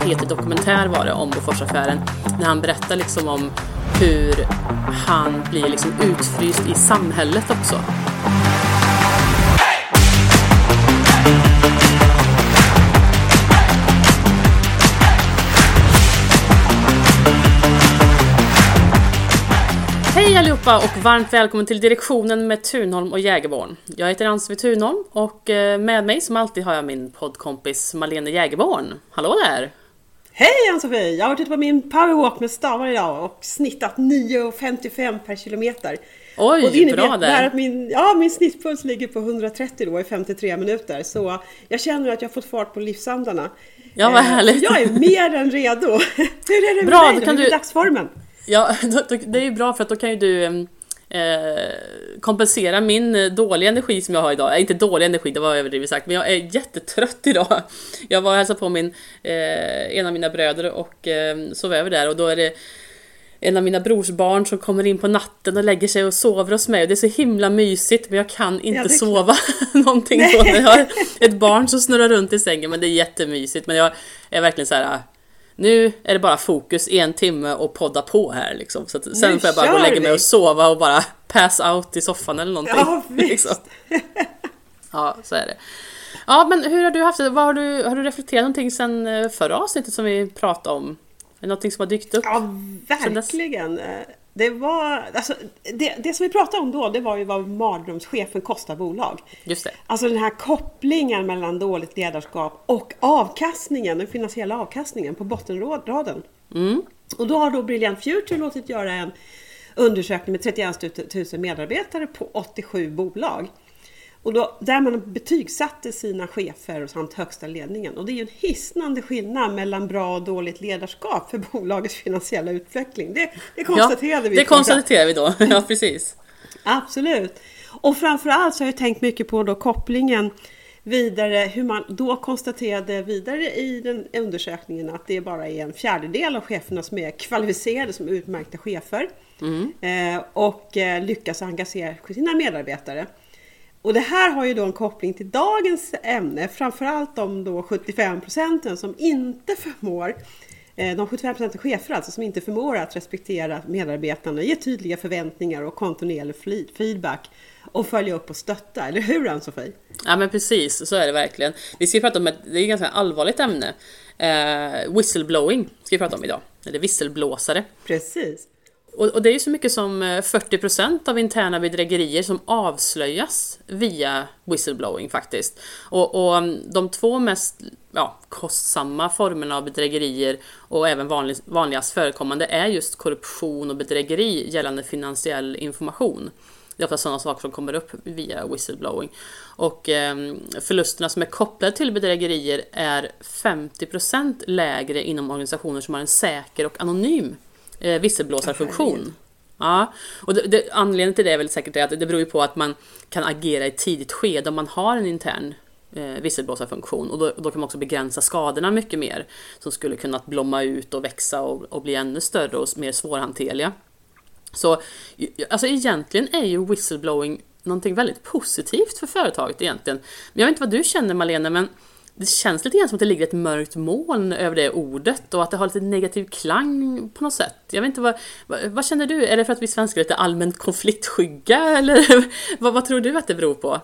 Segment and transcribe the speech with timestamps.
[0.00, 2.00] Peter Dokumentär var det om Boforsaffären
[2.38, 3.50] när han berättar liksom om
[4.00, 4.46] hur
[5.06, 7.80] han blir liksom utfryst i samhället också.
[20.66, 23.76] Allihopa och varmt välkommen till direktionen med Tunholm och Jägerborn.
[23.96, 28.30] Jag heter Ann-Sofie Tunholm och eh, med mig som alltid har jag min poddkompis Malene
[28.30, 28.94] Jägerborn.
[29.10, 29.70] Hallå där!
[30.32, 31.10] Hej Ann-Sofie!
[31.14, 35.96] Jag har varit ute på min powerwalk med stavar idag och snittat 9,55 per kilometer.
[36.38, 37.46] Oj, och det innebär bra där!
[37.46, 41.02] att min, ja, min snittpuls ligger på 130 då i 53 minuter.
[41.02, 43.50] Så jag känner att jag har fått fart på livsandarna.
[43.94, 44.62] Ja, vad Eh, härligt!
[44.62, 45.86] Jag är mer än redo.
[46.48, 47.14] Hur är det med Bra, dig?
[47.14, 47.24] då då?
[47.26, 48.08] kan Hur är du- dagsformen?
[48.46, 48.76] Ja,
[49.26, 50.66] det är ju bra för att då kan ju du
[51.08, 54.54] eh, kompensera min eh, dåliga energi som jag har idag.
[54.54, 57.62] Eh, inte dålig energi, det var överdrivet sagt, men jag är jättetrött idag.
[58.08, 61.90] Jag var och hälsade på min, eh, en av mina bröder och eh, sov över
[61.90, 62.56] där och då är det
[63.40, 66.68] en av mina brorsbarn som kommer in på natten och lägger sig och sover hos
[66.68, 69.36] mig och det är så himla mysigt men jag kan inte Ja, sova
[69.72, 70.86] någonting då när jag har
[71.20, 73.92] ett barn som snurrar runt i sängen men det är jättemysigt men jag
[74.30, 74.98] är verkligen så här.
[75.56, 78.86] Nu är det bara fokus en timme och podda på här liksom.
[78.86, 81.60] Så att sen får jag bara gå och lägga mig och sova och bara pass
[81.60, 82.74] out i soffan eller någonting.
[82.76, 83.30] Ja, visst.
[83.30, 83.56] liksom.
[84.92, 85.56] Ja, så är det.
[86.26, 87.30] Ja, men hur har du haft det?
[87.30, 90.84] Vad har, du, har du reflekterat någonting sen eh, förra avsnittet som vi pratade om?
[90.86, 92.24] Är det någonting som har dykt upp?
[92.24, 92.38] Ja,
[92.88, 93.78] verkligen.
[94.38, 95.34] Det, var, alltså,
[95.74, 99.20] det, det som vi pratade om då, det var ju vad mardrömschefen kostar bolag.
[99.44, 99.70] Just det.
[99.86, 106.22] Alltså den här kopplingen mellan dåligt ledarskap och avkastningen, den finansiella avkastningen på bottenraden.
[106.54, 106.82] Mm.
[107.18, 109.12] Och då har då Brilliant Future låtit göra en
[109.74, 110.82] undersökning med 31
[111.32, 113.48] 000 medarbetare på 87 bolag.
[114.26, 117.98] Och då, där man betygsatte sina chefer samt högsta ledningen.
[117.98, 122.50] Och det är ju en hisnande skillnad mellan bra och dåligt ledarskap för bolagets finansiella
[122.50, 123.14] utveckling.
[123.14, 124.36] Det, det konstaterade ja, vi.
[124.36, 125.34] Det konstaterar vi då.
[125.50, 126.16] Ja, precis.
[126.62, 127.40] Absolut.
[127.80, 130.30] Och framförallt så har jag tänkt mycket på då kopplingen
[130.82, 136.36] vidare, hur man då konstaterade vidare i den undersökningen att det bara är en fjärdedel
[136.36, 139.08] av cheferna som är kvalificerade som utmärkta chefer
[139.80, 143.06] eh, och eh, lyckas engagera sina medarbetare.
[143.86, 148.20] Och det här har ju då en koppling till dagens ämne, framförallt de då 75
[148.20, 150.16] procenten som inte förmår
[150.76, 155.62] eh, de 75 procenten chefer alltså som inte förmår att respektera medarbetarna, ge tydliga förväntningar
[155.62, 156.36] och kontinuerlig
[156.76, 157.30] feedback
[157.72, 159.72] och följa upp och stötta, eller hur Ann-Sofie?
[160.04, 161.52] Ja men precis, så är det verkligen.
[161.78, 163.74] Vi ska prata om ett, det är ett ganska allvarligt ämne.
[164.18, 166.40] Eh, whistleblowing ska vi prata om idag.
[166.66, 167.64] Eller visselblåsare.
[167.84, 168.46] Precis.
[168.96, 173.58] Och, och det är ju så mycket som eh, 40% av interna bedrägerier som avslöjas
[173.66, 175.60] via whistleblowing faktiskt.
[175.90, 177.60] Och, och mm, de två mest
[177.92, 184.50] ja, kostsamma formerna av bedrägerier och även vanlig, vanligast förekommande är just korruption och bedrägeri
[184.50, 186.30] gällande finansiell information.
[186.76, 189.10] Det är ofta sådana saker som kommer upp via whistleblowing.
[189.56, 190.16] Och eh,
[190.60, 196.66] förlusterna som är kopplade till bedrägerier är 50% lägre inom organisationer som har en säker
[196.66, 197.36] och anonym
[197.80, 199.14] eh, visselblåsarfunktion.
[199.58, 199.92] Ja,
[200.26, 202.56] och det, det, anledningen till det är väl säkert att det beror ju på att
[202.56, 202.74] man
[203.08, 205.54] kan agera i ett tidigt skede om man har en intern
[205.92, 209.26] eh, visselblåsarfunktion och då, då kan man också begränsa skadorna mycket mer
[209.58, 213.72] som skulle kunna blomma ut och växa och, och bli ännu större och mer svårhanterliga.
[214.52, 214.82] Så
[215.50, 219.98] alltså egentligen är ju whistleblowing någonting väldigt positivt för företaget egentligen.
[220.32, 221.68] Men jag vet inte vad du känner Malena, men
[222.16, 225.42] det känns lite grann som att det ligger ett mörkt moln över det ordet och
[225.42, 227.54] att det har lite negativ klang på något sätt.
[227.70, 228.14] Jag vet inte vad,
[228.46, 229.26] vad, vad känner du?
[229.26, 232.24] Är det för att vi svenskar är lite allmänt konfliktskygga eller
[232.62, 233.80] vad, vad tror du att det beror på?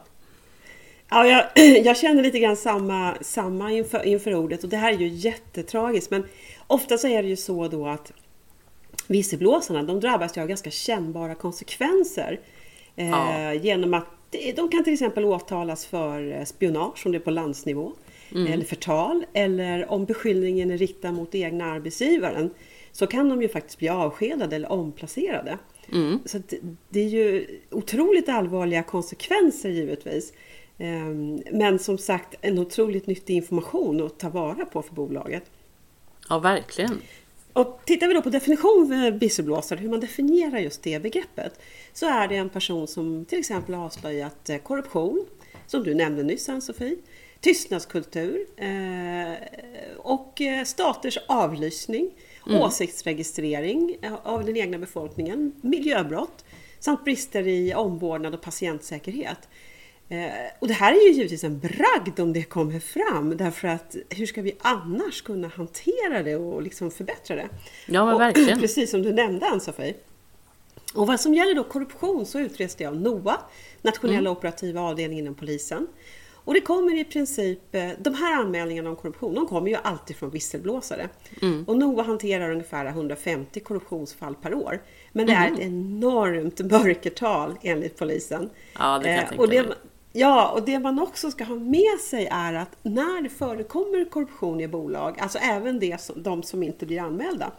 [1.10, 4.99] Ja, jag, jag känner lite grann samma, samma inför, inför ordet och det här är
[4.99, 6.25] ju jättetragiskt men
[6.66, 8.12] ofta så är det ju så då att
[9.06, 12.41] visselblåsarna de drabbas ju av ganska kännbara konsekvenser.
[12.97, 13.53] Eh, Ja.
[13.54, 14.06] Genom att
[14.56, 17.93] de- kan till exempel åtalas för eh, spionage om det är på landsnivå.
[18.53, 19.25] Eller förtal.
[19.32, 22.50] Eller om beskyllningen är riktad mot egna arbetsgivaren.
[22.93, 25.58] Så kan de ju faktiskt bli avskedade eller omplacerade.
[26.25, 26.55] Så att
[26.88, 30.32] det är ju otroligt allvarliga konsekvenser givetvis.
[30.79, 35.43] Ehm, Men som sagt en otroligt nyttig information att ta vara på för bolaget.
[36.29, 37.00] Ja, verkligen.
[37.52, 41.61] Och tittar vi då på definition visselblåsare, hur man definierar just det begreppet,
[41.93, 45.26] så är det en person som till exempel har avslöjat eh, korruption,
[45.67, 46.96] som du nämnde nyss Ann-Sofie,
[47.43, 49.35] tystnadskultur eh,
[49.99, 52.11] och eh, staters avlyssning,
[52.47, 56.44] åsiktsregistrering eh, av den egna befolkningen, miljöbrott
[56.81, 59.49] samt brister i omvårdnad och patientsäkerhet.
[60.59, 64.27] Och det här är ju givetvis en bragd om det kommer fram därför att hur
[64.27, 67.49] ska vi annars kunna hantera det och liksom förbättra det?
[67.87, 68.61] Ja, men och, verkligen.
[68.61, 69.94] Precis som du nämnde Ann-Sofie.
[70.94, 73.41] Och vad som gäller då korruption så utreds det av NOA,
[73.83, 74.33] Nationella Mm.
[74.33, 75.87] operativa avdelningen inom polisen.
[76.44, 80.17] Och det kommer i princip, eh, de här anmälningarna om korruption, de kommer ju alltid
[80.17, 81.09] från visselblåsare.
[81.43, 81.65] Mm.
[81.65, 84.83] Och NOA hanterar ungefär 150 korruptionsfall per år.
[85.12, 85.55] Men det är Mm.
[85.55, 88.50] ett enormt mörkertal enligt polisen.
[88.79, 89.67] Ja, det kan jag Eh, tänka och det.
[90.15, 94.61] Ja, och det man också ska ha med sig är att när det förekommer korruption
[94.61, 97.53] i bolag, alltså även det som, de som inte blir anmälda,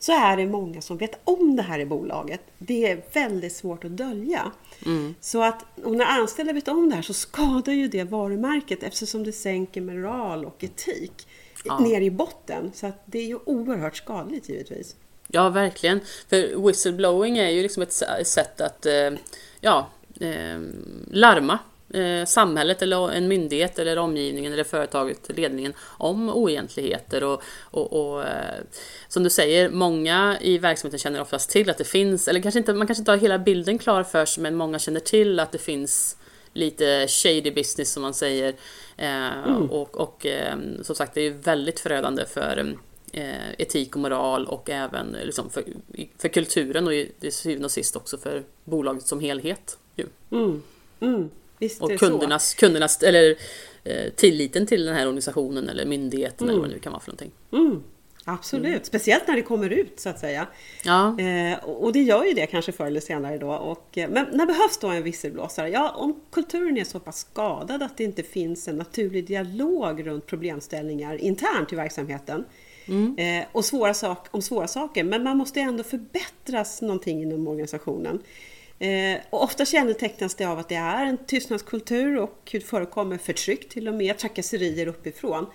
[0.00, 2.40] så är det många som vet om det här i bolaget.
[2.58, 4.52] Det är väldigt svårt att dölja.
[4.86, 5.14] Mm.
[5.20, 9.24] Så att och när anställda vet om det här så skadar ju det varumärket eftersom
[9.24, 11.26] det sänker moral och etik
[11.64, 11.78] Ja.
[11.78, 12.70] ner i botten.
[12.74, 14.96] Så att det är ju oerhört skadligt givetvis.
[15.28, 16.00] Ja, verkligen.
[16.28, 17.92] För whistleblowing är ju liksom ett
[18.26, 19.10] sätt att eh,
[19.60, 20.60] ja, eh,
[21.10, 21.58] larma
[21.94, 28.22] eh, samhället eller en myndighet eller omgivningen eller företaget, ledningen om oegentligheter och, och, och
[28.22, 28.60] eh,
[29.08, 32.74] som du säger, många i verksamheten känner oftast till att det finns, eller kanske inte,
[32.74, 35.58] man kanske inte har hela bilden klar för sig, men många känner till att det
[35.58, 36.16] finns
[36.52, 38.54] lite shady business som man säger.
[38.96, 42.76] Eh, Och, och eh, som sagt, det är väldigt förödande för
[43.12, 45.64] eh, etik och moral och även liksom för,
[46.18, 49.78] för kulturen och till syvende och sist också för bolaget som helhet.
[49.96, 50.06] Ju.
[50.30, 50.62] Mm.
[51.00, 51.30] Mm.
[51.60, 51.98] Visst Och så.
[51.98, 53.36] kundernas, kundernas eller
[53.84, 57.10] eh, tilliten till den här organisationen eller myndigheten eller vad det nu kan vara för
[57.10, 57.32] någonting.
[57.52, 57.82] Mm.
[58.24, 60.46] Absolut, speciellt när det kommer ut så att säga.
[60.84, 63.52] Ja, Eh, och det gör ju det kanske förr eller senare då.
[63.52, 65.68] Och, eh, men när behövs då en visselblåsare?
[65.68, 70.26] Ja, om kulturen är så pass skadad att det inte finns en naturlig dialog runt
[70.26, 72.44] problemställningar internt i verksamheten.
[73.16, 78.22] Eh, och svåra sak, om svåra saker, men man måste ändå förbättras någonting inom organisationen.
[78.80, 83.68] Eh, och ofta kännetecknas det av att det är en tystnadskultur och det förekommer förtryck
[83.68, 85.46] till och med, trakasserier uppifrån.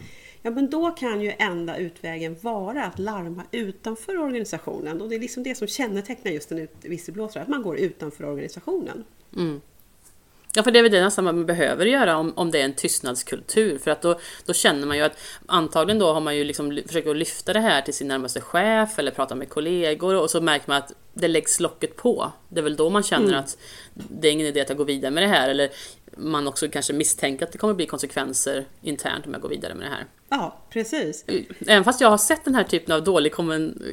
[0.42, 5.20] Ja men då kan ju enda utvägen vara att larma utanför organisationen och det är
[5.20, 9.04] liksom det som kännetecknar just en visselblåsare, att man går utanför organisationen.
[9.36, 9.62] Mm.
[10.56, 12.74] Ja, för det är väl det nästan man behöver göra om, om det är en
[12.74, 13.78] tystnadskultur.
[13.78, 17.08] För att då, då känner man ju att antagligen då har man ju liksom försökt
[17.08, 20.66] att lyfta det här till sin närmaste chef eller prata med kollegor och så märker
[20.68, 22.32] man att det läggs locket på.
[22.50, 23.58] Det är väl då man känner att
[23.94, 25.50] det är ingen idé att jag går vidare med det här.
[25.50, 25.70] Eller
[26.16, 29.88] man också kanske misstänker att det kommer bli konsekvenser internt om jag går vidare med
[29.88, 30.06] det här.
[30.30, 31.26] Ja, precis.
[31.68, 33.34] Även fast jag har sett den här typen av dålig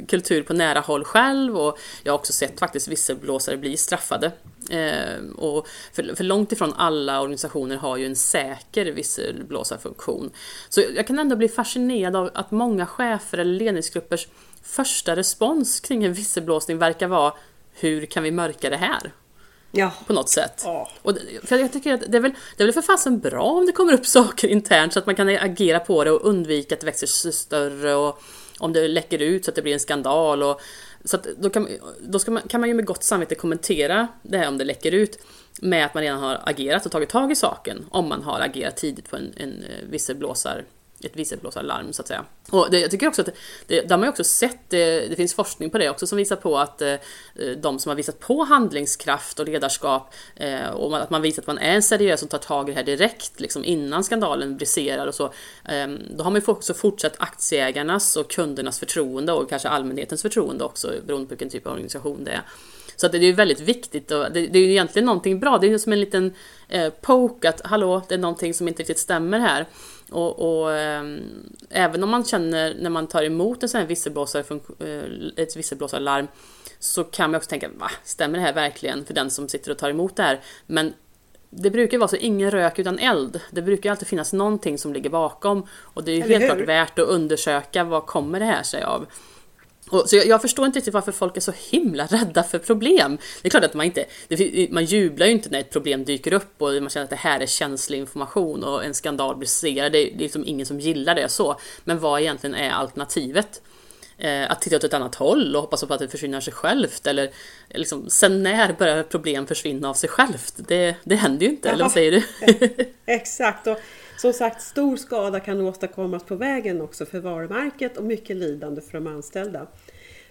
[0.09, 4.33] kultur på nära håll själv och jag har också sett faktiskt visselblåsare bli straffade.
[4.71, 10.31] Eh, och för, för långt ifrån alla organisationer har ju en säker visselblåsarfunktion.
[10.69, 14.29] Så jag kan ändå bli fascinerad av att många chefer eller ledningsgruppers
[14.63, 17.35] första respons kring en visselblåsning verkar vara
[17.73, 19.13] hur kan vi mörka det här?
[19.75, 20.63] Ja, på något sätt.
[20.65, 20.91] Ja.
[21.03, 23.67] Och för jag tycker att det är, väl, det är väl för fasen bra om
[23.67, 26.81] det kommer upp saker internt så att man kan agera på det och undvika att
[26.81, 28.23] det växer sig större och
[28.59, 30.43] om det läcker ut så att det blir en skandal.
[30.43, 30.61] Och,
[31.05, 31.69] så att då kan,
[32.01, 35.19] då man, kan man ju med gott samvete kommentera det här om det läcker ut
[35.61, 38.77] med att man redan har agerat och tagit tag i saken om man har agerat
[38.77, 40.65] tidigt på en, en eh, visselblåsar
[41.05, 42.25] ett visselblåsarlarm så att säga.
[42.51, 43.33] Och det, jag tycker också att det,
[43.67, 46.19] det, där har man ju också sett, det, det finns forskning på det också som
[46.19, 46.99] visar på att eh, eh
[47.63, 51.59] de som har visat på handlingskraft och ledarskap eh, och att man visar att man
[51.59, 55.25] är seriös och tar tag i det här direkt liksom innan skandalen briserar och så.
[55.69, 60.65] Eh, då har man ju också fortsatt aktieägarnas och kundernas förtroende och kanske allmänhetens förtroende
[60.65, 62.43] också beroende på vilken typ av organisation det är.
[62.97, 65.59] Så att det är ju väldigt viktigt och det, det är ju egentligen någonting bra.
[65.59, 66.35] Det är ju som en liten
[66.69, 69.67] eh, poke att hallå, det är någonting som inte riktigt stämmer här.
[70.13, 71.21] Och, och ehm,
[71.71, 74.45] även om man känner när man tar emot en sån här visselblåsare,
[74.79, 76.29] eh, ett visselblåsarlarm
[76.79, 79.79] så kan man också tänka, va, stämmer det här verkligen för den som sitter och
[79.79, 80.41] tar emot det här?
[80.67, 80.93] Men
[81.51, 83.41] det brukar vara så, ingen rök utan eld.
[83.51, 85.67] Det brukar alltid finnas någonting som ligger bakom.
[85.81, 86.57] Och det är ju Eller helt hur?
[86.57, 89.07] klart värt att undersöka vad kommer det här sig av.
[89.93, 93.19] Och, så jag, jag förstår inte riktigt varför folk är så himla rädda för problem.
[93.43, 96.33] Det är klart att man inte, det, man jublar ju inte när ett problem dyker
[96.33, 99.91] upp och man känner att det här är känslig information och en skandal briserar.
[99.91, 101.61] Det, är- det är liksom ingen som gillar det så.
[101.85, 103.63] Men vad egentligen är alternativet?
[104.19, 106.53] Eh, att titta åt ett annat håll och hoppas på att det försvinner av sig
[106.53, 107.31] självt eller
[107.69, 110.55] liksom, sen när börjar problem försvinna av sig självt?
[110.57, 112.23] Det, det händer ju inte, eller vad säger du?
[113.07, 113.79] Exakt, och
[114.23, 118.93] som sagt stor skada kan åstadkommas på vägen också för varumärket och mycket lidande för
[118.93, 119.67] de anställda.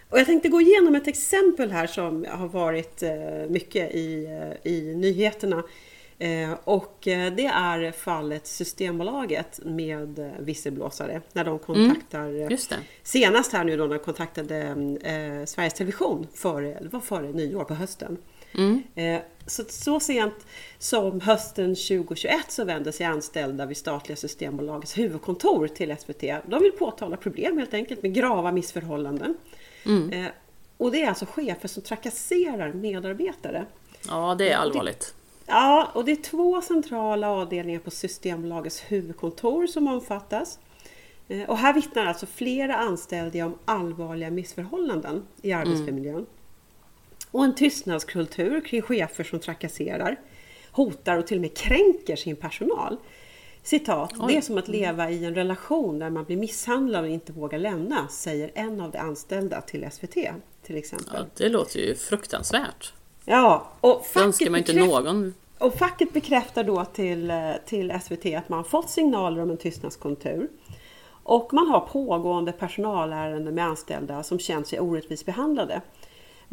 [0.09, 3.11] Och jag tänkte gå igenom ett exempel här som har varit eh,
[3.49, 5.63] mycket i, eh, i nyheterna.
[6.19, 12.77] Eh, Och det är fallet Systembolaget med visselblåsare när de kontaktar eh, Just det.
[13.03, 14.75] Senast här nu då när de kontaktade
[15.47, 18.17] Sveriges Television före, det var före nyår på hösten.
[18.53, 18.83] Mm.
[18.95, 20.45] Eh, så, så sent
[20.79, 26.21] som hösten 2021 så vände sig anställda vid statliga Systembolagets huvudkontor till SVT.
[26.45, 29.37] De vill påtala problem helt enkelt med grava missförhållanden.
[29.85, 30.11] Mm.
[30.13, 30.31] Eh,
[30.77, 33.65] och det är alltså chefer som trakasserar medarbetare.
[34.07, 35.13] Ja, det är allvarligt.
[35.45, 40.59] Ja, och det är två centrala avdelningar på Systembolagets huvudkontor som omfattas.
[41.27, 46.15] Eh, och här vittnar alltså flera anställda om allvarliga missförhållanden i arbetsmiljön.
[46.15, 46.25] Mm.
[47.31, 50.19] Och en tystnadskultur kring chefer som trakasserar,
[50.71, 52.97] hotar och till och med kränker sin personal.
[53.63, 54.25] Citat, Oj.
[54.27, 57.59] det är som att leva i en relation där man blir misshandlad och inte vågar
[57.59, 60.17] lämna, säger en av de anställda till SVT
[60.63, 61.13] till exempel.
[61.13, 62.93] Ja, det låter ju fruktansvärt.
[63.25, 65.33] Ja, och önskar man inte någon.
[65.57, 67.33] Och facket bekräftar då till,
[67.65, 70.49] till SVT att man fått signaler om en tystnadskultur.
[71.23, 75.81] Och man har pågående personalärenden med anställda som känt sig orättvist behandlade.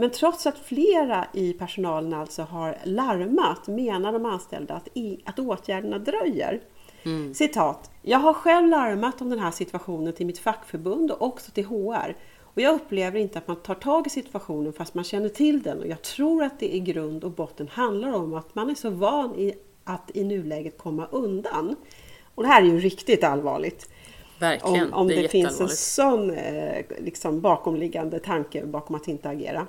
[0.00, 5.38] Men trots att flera i personalen alltså har larmat menar de anställda att, i, att
[5.38, 6.60] åtgärderna dröjer.
[7.04, 7.34] Mm.
[7.34, 7.90] Citat.
[8.02, 12.16] Jag har själv larmat om den här situationen till mitt fackförbund och också till HR.
[12.40, 15.78] Och jag upplever inte att man tar tag i situationen fast man känner till den.
[15.78, 18.90] Och jag tror att det i grund och botten handlar om att man är så
[18.90, 21.76] van i att i nuläget komma undan.
[22.34, 23.88] Och det här är ju riktigt allvarligt.
[24.38, 29.28] Verkligen, om, om det, det finns en sån eh, liksom, bakomliggande tanke bakom att inte
[29.28, 29.66] agera.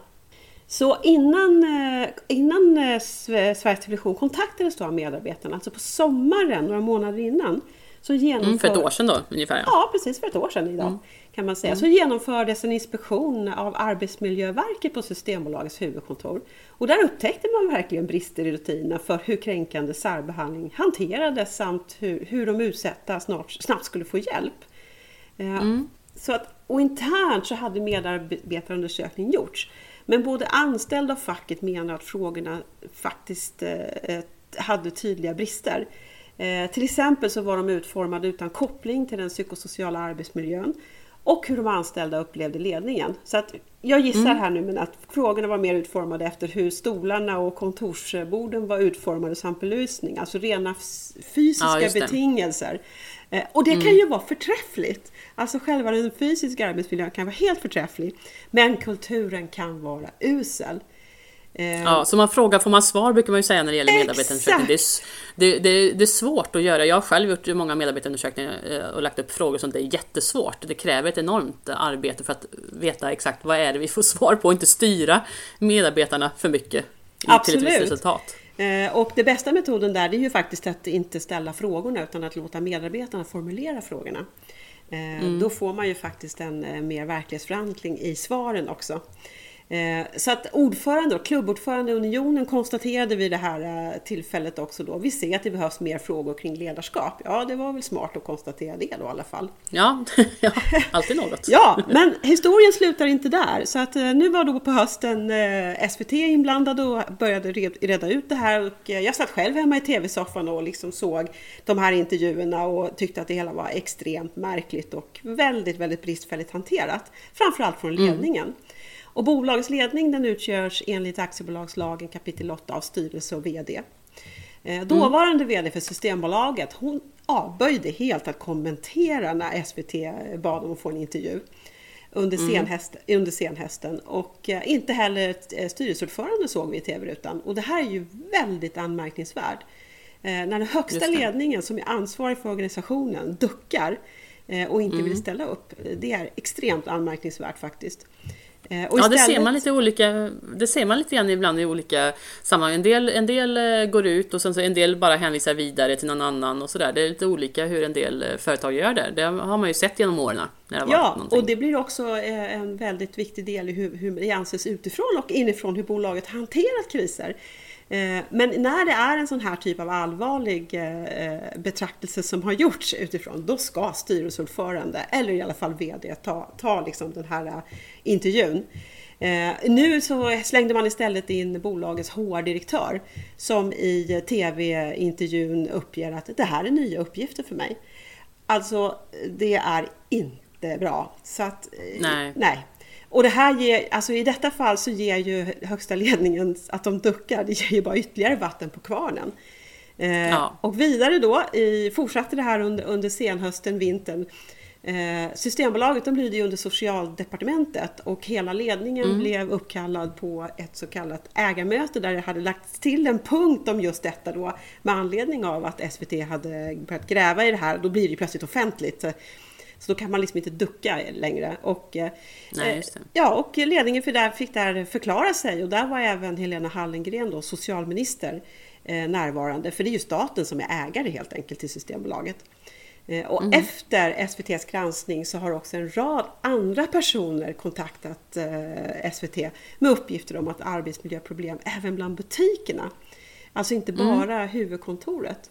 [0.72, 6.82] Så innan, eh, innan eh, Sveriges Television kontaktades då av medarbetarna, alltså på sommaren, några
[6.82, 7.62] månader innan,
[8.02, 8.48] så genomför...
[8.48, 9.58] Mm, för ett år sedan då ungefär?
[9.58, 10.88] Ja, ja precis för ett år sedan idag.
[10.88, 11.00] Mm.
[11.36, 11.74] kan man säga.
[11.74, 11.80] Mm.
[11.80, 16.42] Så genomfördes en inspektion av Arbetsmiljöverket på Systembolagets huvudkontor.
[16.70, 22.26] Och där upptäckte man verkligen brister i rutinerna för hur kränkande särbehandling hanterades samt hur,
[22.26, 24.66] hur de utsatta snart, snabbt skulle få hjälp.
[25.38, 25.90] Eh, mm.
[26.16, 29.70] Så att, och internt så hade medarbetarundersökning gjorts.
[30.10, 32.58] Men både anställda och facket menar att frågorna
[32.94, 34.20] faktiskt eh,
[34.58, 35.88] hade tydliga brister.
[36.38, 40.74] Eh, till exempel så var de utformade utan koppling till den psykosociala arbetsmiljön
[41.24, 43.16] och hur de anställda upplevde ledningen.
[43.24, 44.38] Så att jag gissar mm.
[44.38, 49.36] här nu men att frågorna var mer utformade efter hur stolarna och kontorsborden var utformade
[49.36, 50.76] samt belysning, alltså rena
[51.36, 52.82] fysiska ja, betingelser.
[53.30, 53.86] Eh, och det mm.
[53.86, 55.12] kan ju vara förträffligt.
[55.40, 58.16] Alltså själva den fysiska arbetsmiljön kan vara helt förträfflig,
[58.52, 60.80] men kulturen kan vara usel.
[61.54, 63.94] Eh, ja, så man frågar får man svar brukar man ju säga när det gäller
[63.94, 64.68] medarbetarundersökning.
[64.68, 64.80] Det,
[65.36, 66.86] det, det, det, är svårt att göra.
[66.86, 70.58] Jag har själv gjort många medarbetarundersökningar eh, och lagt upp frågor som det är jättesvårt.
[70.68, 74.36] Det kräver ett enormt arbete för att veta exakt vad är det vi får svar
[74.36, 75.22] på och inte styra
[75.60, 76.86] medarbetarna för mycket
[77.28, 77.60] Absolut.
[77.60, 78.36] till ett visst resultat.
[78.58, 82.36] Eh, och det bästa metoden där är ju faktiskt att inte ställa frågorna utan att
[82.36, 84.26] låta medarbetarna formulera frågorna.
[84.92, 85.40] Mm.
[85.40, 89.02] Då får man ju faktiskt en mer verklighetsförankring i svaren också.
[89.72, 94.84] Eh, så att ordförande och klubbordförande i Unionen konstaterade vid det här eh, tillfället också
[94.84, 97.22] då, vi ser att det behövs mer frågor kring ledarskap.
[97.26, 99.52] Ja, det var väl smart att konstatera det då i alla fall.
[99.70, 100.06] Ja,
[100.40, 100.52] ja
[100.92, 101.48] alltid något.
[101.48, 103.66] ja, men historien slutar inte där.
[103.66, 105.32] Så att eh, nu var då på hösten
[105.90, 108.66] SVT inblandad och började reda ut det här.
[108.66, 111.28] Och jag satt själv hemma i tv-soffan och liksom såg
[111.66, 116.52] de här intervjuerna och tyckte att det hela var extremt märkligt och väldigt, väldigt bristfälligt
[116.52, 117.12] hanterat.
[117.34, 118.06] Framförallt från mm.
[118.06, 118.44] ledningen.
[118.44, 118.56] Mm.
[119.20, 123.82] Och bolagets ledning den utgörs enligt aktiebolagslagen kapitel 8 av styrelse och VD.
[124.64, 125.48] Eh, dåvarande mm.
[125.48, 129.94] VD för Systembolaget hon avböjde helt att kommentera när SVT
[130.42, 131.40] bad om att få en intervju
[132.12, 132.50] under, mm.
[132.50, 134.00] senhäst, under senhösten.
[134.00, 137.42] Och eh, inte heller eh, styrelseordförande såg vi i TV-rutan.
[137.42, 139.60] Och det här är ju väldigt anmärkningsvärt.
[140.22, 144.00] När den högsta ledningen som är ansvarig för organisationen duckar
[144.70, 145.10] och inte mm.
[145.10, 145.74] vill ställa upp.
[145.98, 148.08] Det är extremt anmärkningsvärt faktiskt.
[148.70, 151.66] Eh, och ja, det ser man lite olika, det ser man lite grann ibland i
[151.66, 152.14] olika
[152.44, 152.76] sammanhang.
[152.76, 155.96] En del, en del eh, går ut och sen så en del bara hänvisar vidare
[155.96, 156.94] till någon annan och sådär.
[156.94, 159.12] Det är lite olika hur en del eh, företag gör det.
[159.16, 160.48] Det har man ju sett genom åren.
[160.68, 164.32] När det ja, och det blir också en väldigt viktig del i hur, hur det
[164.32, 167.36] anses utifrån och inifrån hur bolaget hanterat kriser.
[168.30, 170.80] Men när det är en sån här typ av allvarlig
[171.56, 176.86] betraktelse som har gjorts utifrån, då ska styrelseordförande eller i alla fall VD ta, ta
[176.86, 177.62] liksom den här
[178.04, 178.66] intervjun.
[179.20, 183.02] Eh, nu så slängde man istället in bolagets HR-direktör
[183.38, 187.78] som i tv-intervjun uppger att det här är nya uppgifter för mig.
[188.46, 188.98] Alltså,
[189.30, 191.16] det är inte bra.
[191.24, 192.32] Så att, eh, nej.
[192.36, 192.66] nej.
[193.10, 197.00] Och det här ger, alltså i detta fall så ger ju högsta ledningen att de
[197.00, 199.32] duckar, det ger ju bara ytterligare vatten på kvarnen.
[199.98, 200.60] Eh, ja.
[200.62, 204.26] Och vidare då, i, fortsatte det här under, under senhösten, vintern
[204.84, 209.20] Eh, Systembolaget de lyder ju under socialdepartementet och hela ledningen mm.
[209.20, 213.82] blev uppkallad på ett så kallat ägarmöte där det hade lagts till en punkt om
[213.82, 217.78] just detta då med anledning av att SVT hade börjat gräva i det här.
[217.78, 219.06] Då blir det ju plötsligt offentligt.
[219.80, 221.58] Så då kan man liksom inte ducka längre.
[221.62, 222.12] Och, eh,
[222.52, 222.84] Nej,
[223.14, 227.30] ja, och ledningen för där fick där förklara sig och där var även Helena Hallengren,
[227.30, 228.42] då, socialminister,
[228.84, 229.72] eh, närvarande.
[229.72, 232.36] För det är ju staten som är ägare helt enkelt till Systembolaget.
[233.08, 233.60] Eh, och mm.
[233.60, 239.38] efter SVTs granskning så har också en rad andra personer kontaktat eh, SVT
[239.80, 242.92] med uppgifter om att arbetsmiljöproblem även bland butikerna.
[243.54, 244.06] Alltså inte mm.
[244.08, 244.48] bara mm.
[244.50, 245.50] huvudkontoret.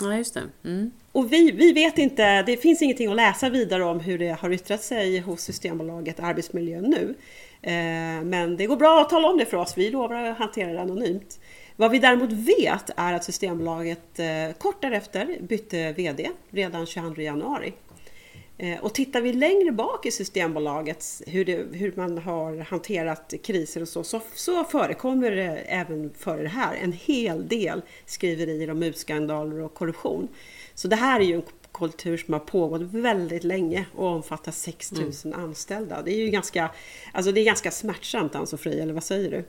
[0.00, 0.42] Ja, just det.
[0.64, 0.90] Mm.
[1.12, 4.52] Och vi, vi vet inte, det finns ingenting att läsa vidare om hur det har
[4.52, 7.14] yttrat sig hos Systembolaget Arbetsmiljö nu.
[7.62, 10.72] Eh, men det går bra att tala om det för oss, vi lovar att hantera
[10.72, 11.40] det anonymt.
[11.76, 17.72] Vad vi däremot vet är att Systembolaget eh, kort därefter bytte VD redan 22 januari.
[18.58, 23.80] Eh, och tittar vi längre bak i Systembolaget, hur, det, hur man har hanterat kriser
[23.80, 28.78] och så, så, så förekommer det även före det här en hel del skriverier om
[28.78, 30.28] mutskandaler och korruption.
[30.74, 35.32] Så det här är ju en kultur som har pågått väldigt länge och omfattar 6000
[35.32, 35.44] mm.
[35.44, 36.02] anställda.
[36.02, 36.70] Det är ju ganska,
[37.12, 39.44] alltså det är ganska smärtsamt Ann-Sofie, eller vad säger du?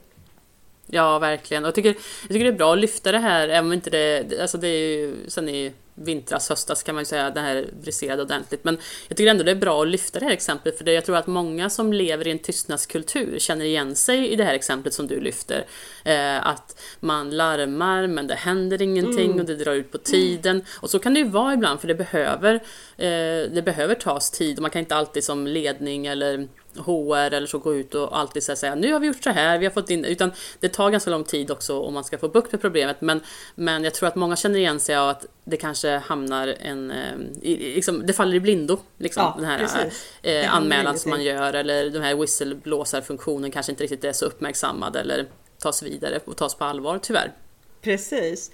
[0.87, 1.63] Ja, verkligen.
[1.63, 1.89] Och jag tycker,
[2.21, 4.39] jag tycker det är bra att lyfta det här, även om inte det...
[4.41, 8.21] Alltså det är ju, sen i vintras, höstas kan man ju säga, det här briserade
[8.21, 8.63] ordentligt.
[8.63, 8.77] Men
[9.07, 11.17] jag tycker ändå det är bra att lyfta det här exemplet, för det, jag tror
[11.17, 15.07] att många som lever i en tystnadskultur känner igen sig i det här exemplet som
[15.07, 15.65] du lyfter.
[16.03, 19.39] Eh, att man larmar, men det händer ingenting mm.
[19.39, 20.65] och det drar ut på tiden.
[20.81, 22.55] Och så kan det ju vara ibland, för det behöver,
[22.97, 27.47] eh, det behöver tas tid och man kan inte alltid som ledning eller HR eller
[27.47, 29.89] så gå ut och alltid säga nu har vi gjort så här, vi har fått
[29.89, 33.01] in utan det tar ganska lång tid också om man ska få bukt med problemet.
[33.01, 33.21] Men,
[33.55, 37.17] men jag tror att många känner igen sig av att det kanske hamnar en, eh,
[37.41, 41.89] liksom, det faller i blindo, liksom, ja, den här eh, anmälan som man gör eller
[41.89, 45.25] den här whistleblossarfunktionen kanske inte riktigt är så uppmärksammad eller
[45.59, 47.33] tas vidare och tas på allvar tyvärr.
[47.81, 48.51] Precis.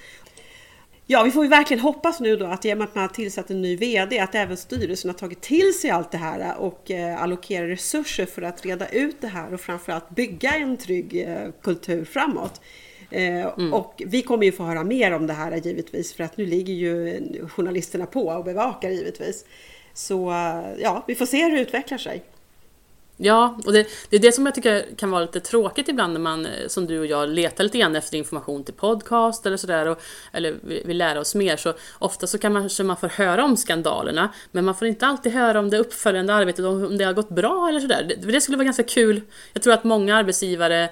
[1.07, 3.62] Ja, vi får ju verkligen hoppas nu då att med att man har tillsatt en
[3.62, 7.67] ny VD att även styrelsen har tagit till sig allt det här och eh, allokerar
[7.67, 12.62] resurser för att reda ut det här och framförallt bygga en trygg eh, kultur framåt.
[13.12, 13.73] Eh, mm.
[13.73, 16.73] Och vi kommer ju få höra mer om det här givetvis för att nu ligger
[16.73, 19.45] ju journalisterna på och bevakar givetvis.
[19.93, 20.34] Så
[20.80, 22.23] ja, vi får se hur det utvecklar sig.
[23.17, 26.19] Ja, och det, det, är det som jag tycker kan vara lite tråkigt ibland när
[26.19, 29.95] man, eh, som du och jag, letar lite grann efter information till podcast eller sådär,
[30.32, 31.58] eller vill lära oss mer.
[31.58, 35.08] Så ofta så kan man, så man får höra om skandalerna, men man får inte
[35.08, 38.04] alltid höra om det uppföljande arbetet, om det har gått bra eller sådär.
[38.10, 39.21] Det, det skulle vara ganska kul.
[39.54, 40.89] Jag tror att många arbetsgivare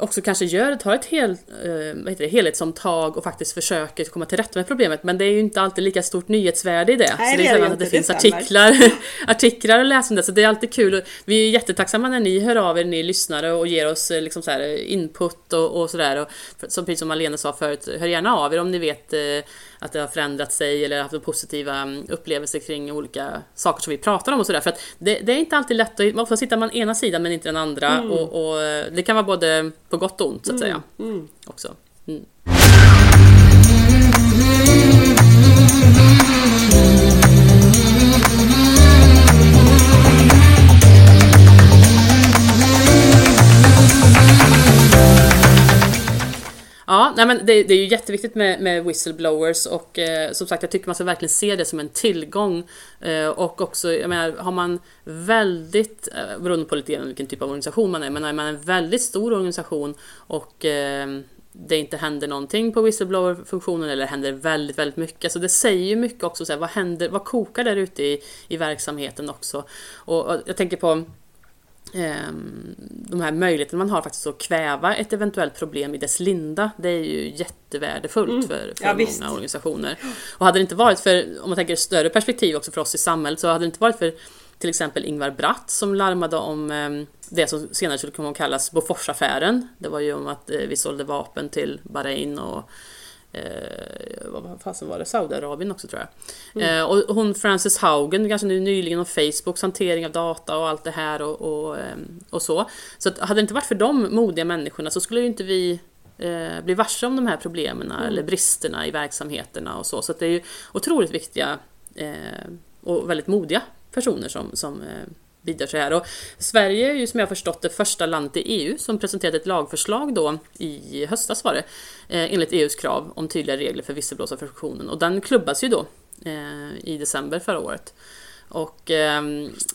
[0.00, 4.58] också kanske gör, tar ett hel, eh, det, helhetsomtag och faktiskt försöker komma till rätta
[4.58, 5.04] med problemet.
[5.04, 7.14] Men det är ju inte alltid lika stort nyhetsvärde i det.
[7.18, 8.76] Nej, så det är sällan att det, det finns artiklar,
[9.26, 10.22] artiklar att läsa om det.
[10.22, 11.02] Så det är alltid kul.
[11.24, 14.42] Vi är jättetacksamma när ni hör av er, ni lyssnare och ger oss eh, liksom
[14.42, 16.26] så här input och, och sådär.
[16.68, 19.18] Som precis som Malena sa förut, hör gärna av er om ni vet eh,
[19.80, 23.98] att det har förändrat sig eller haft positiva mm, upplevelser kring olika saker som vi
[23.98, 24.60] pratar om och sådär.
[24.60, 27.32] För att det, det, är inte alltid lätt, att, ofta sitter man ena sidan men
[27.32, 28.10] inte den andra mm.
[28.10, 28.56] och, och,
[28.92, 30.82] det kan vara både på gott och ont så att säga.
[30.98, 31.10] Mm.
[31.10, 31.28] mm.
[31.46, 31.74] Också.
[46.90, 50.62] Ja, nej men det, det, är ju jätteviktigt med, med whistleblowers och eh, som sagt
[50.62, 52.68] jag tycker man ska verkligen se det som en tillgång
[53.00, 57.42] eh, och också, jag menar, har man väldigt, eh, beroende på lite grann vilken typ
[57.42, 61.20] av organisation man är, men är man en väldigt stor organisation och eh,
[61.52, 65.24] det inte händer någonting på whistleblower-funktionen eller händer väldigt, väldigt mycket.
[65.24, 68.22] Alltså det säger ju mycket också, så här, vad händer, vad kokar där ute i,
[68.48, 69.64] i verksamheten också?
[69.92, 71.04] Och, och jag tänker på
[72.88, 76.88] de här möjligheterna man har faktiskt att kväva ett eventuellt problem i dess linda, det
[76.88, 78.42] är ju jättevärdefullt mm.
[78.42, 79.22] för, för ja, många visst.
[79.22, 79.98] organisationer.
[80.38, 82.98] Och hade det inte varit för, om man tänker större perspektiv också för oss i
[82.98, 84.12] samhället, så hade det inte varit för
[84.58, 89.68] till exempel Ingvar Bratt som larmade om ehm, det som senare skulle kunna kallas Boforsaffären.
[89.78, 92.70] Det var ju om att eh, vi sålde vapen till Bahrain och
[93.32, 93.42] eh,
[94.24, 96.62] vad fasen var det, Saudiarabien också tror jag.
[96.62, 96.78] Mm.
[96.78, 100.84] Eh, och hon Frances Haugen, ganska nu nyligen om Facebooks hantering av data och allt
[100.84, 101.96] det här och, och, eh,
[102.30, 102.70] och så.
[102.98, 105.80] Så att, hade det inte varit för de modiga människorna så skulle ju inte vi
[106.18, 108.02] eh, bli varse om de här problemen mm.
[108.02, 110.02] eller bristerna i verksamheterna och så.
[110.02, 111.58] Så det är ju otroligt viktiga
[111.94, 112.14] eh,
[112.82, 113.62] och väldigt modiga
[113.92, 114.82] personer som, som
[115.52, 115.92] bidrar så här.
[115.92, 116.06] Och
[116.38, 120.14] Sverige är ju som jag förstått det första landet i EU som presenterade ett lagförslag
[120.14, 121.64] då i höstas var det,
[122.08, 125.86] eh, enligt EUs krav om tydliga regler för visselblåsarfunktionen och den klubbas ju då
[126.24, 127.94] eh, i december förra året.
[128.50, 129.22] Och eh,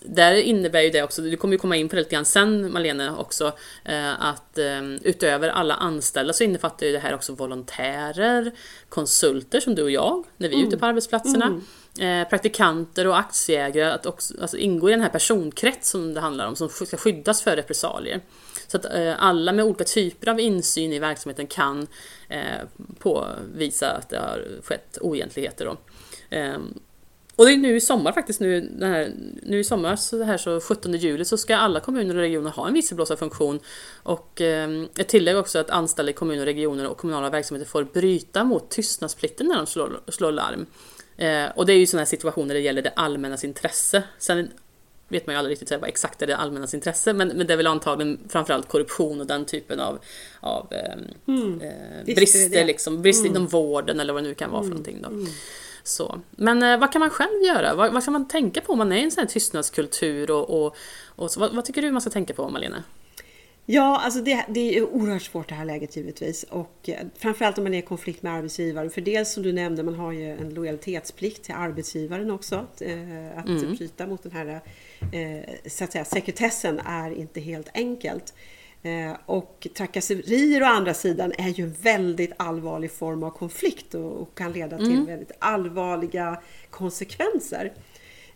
[0.02, 2.74] där innebär ju det också, du kommer ju komma in på det lite grann sen
[2.74, 8.52] Malene också, eh, att eh, utöver alla anställda så innefattar ju det här också volontärer,
[8.90, 10.68] konsulter som du och jag, när vi är mm.
[10.68, 11.46] ute på arbetsplatserna.
[11.46, 11.62] Mm.
[12.00, 16.48] Eh, praktikanter och aktieägare att också alltså ingå i den här personkrets som det handlar
[16.48, 18.22] om, som ska skyddas för repressalier.
[18.68, 21.88] Så att eh, alla med olika typer av insyn i verksamheten kan
[22.30, 22.40] eh,
[23.00, 25.66] påvisa att det har skett oegentligheter.
[25.66, 25.78] Då.
[26.30, 26.80] Ehm,
[27.36, 29.12] och det är nu i sommar faktiskt, nu, här,
[29.44, 32.50] nu i sommar, så det här så 17 juli, så ska alla kommuner och regioner
[32.50, 33.60] ha en visselblåsarfunktion.
[34.04, 37.84] Och eh, ett tillägg också att anställda i kommuner och regioner och kommunala verksamheter får
[37.84, 40.66] bryta mot tystnadsplikten när de slår, slår larm.
[41.18, 44.04] Eh, och det är ju sådana här situationer där det gäller det allmännas intresse.
[44.18, 44.50] Sen
[45.08, 47.58] vet man ju aldrig riktigt vad exakt är det allmännas intresse, men, men det är
[47.58, 50.00] väl antagligen framförallt korruption och den typen av,
[50.40, 51.62] av eh, mm.
[51.62, 53.36] eh, brister, liksom, brister mm.
[53.36, 54.78] inom vården eller vad det nu kan vara för mm.
[54.78, 55.02] någonting.
[55.02, 55.10] Då.
[55.10, 55.28] Mm.
[55.84, 56.22] Så.
[56.32, 57.76] Men eh, vad kan man själv göra?
[57.76, 60.32] Vad, vad kan man tänka på om man är i en sån här tystnadskultur?
[60.32, 60.76] Och, och,
[61.06, 62.84] och så, vad, vad, tycker du man ska tänka på, Malene?
[63.68, 66.44] Ja, alltså det, det är oerhört svårt det här läget givetvis.
[66.44, 68.90] Och eh, framförallt om man är i konflikt med arbetsgivaren.
[68.90, 72.56] För dels som du nämnde, man har ju en lojalitetsplikt till arbetsgivaren också.
[72.56, 73.76] Att, eh, att mm.
[73.76, 74.62] bryta mot den här
[75.12, 78.34] eh, så att säga, sekretessen är inte helt enkelt.
[79.26, 84.52] Och trakasserier å andra sidan är ju en väldigt allvarlig form av konflikt och, kan
[84.52, 85.06] leda till mm.
[85.06, 87.74] väldigt allvarliga konsekvenser.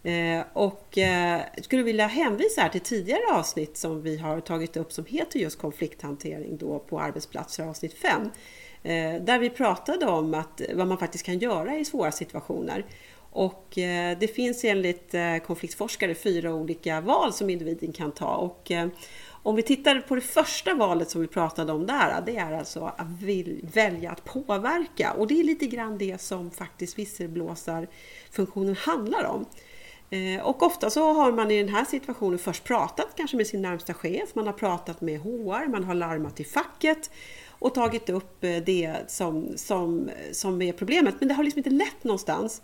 [0.04, 4.94] Eh, och jag skulle vilja hänvisa här till tidigare avsnitt som vi har tagit upp
[4.94, 8.22] som heter just konflikthantering då på arbetsplatser, avsnitt 5.
[8.84, 12.86] Eh, där vi pratade om att, vad man faktiskt kan göra i svåra situationer.
[13.32, 13.66] Och
[14.20, 18.36] det finns enligt konfliktforskare fyra olika val som individen kan ta.
[18.36, 18.72] Och
[19.44, 22.94] om vi tittar på det första valet som vi pratade om där, det är alltså
[22.98, 23.08] att
[23.74, 25.12] välja att påverka.
[25.12, 29.46] Och det är lite grann det som faktiskt visselblåsarfunktionen handlar om.
[30.10, 33.62] Eh, och ofta så har man i den här situationen först pratat kanske med sin
[33.62, 37.12] närmsta chef, man har pratat med HR, man har larmat till facket
[37.50, 41.16] och tagit upp eh, det som, som, som är problemet.
[41.20, 42.62] Men det har liksom inte lett någonstans.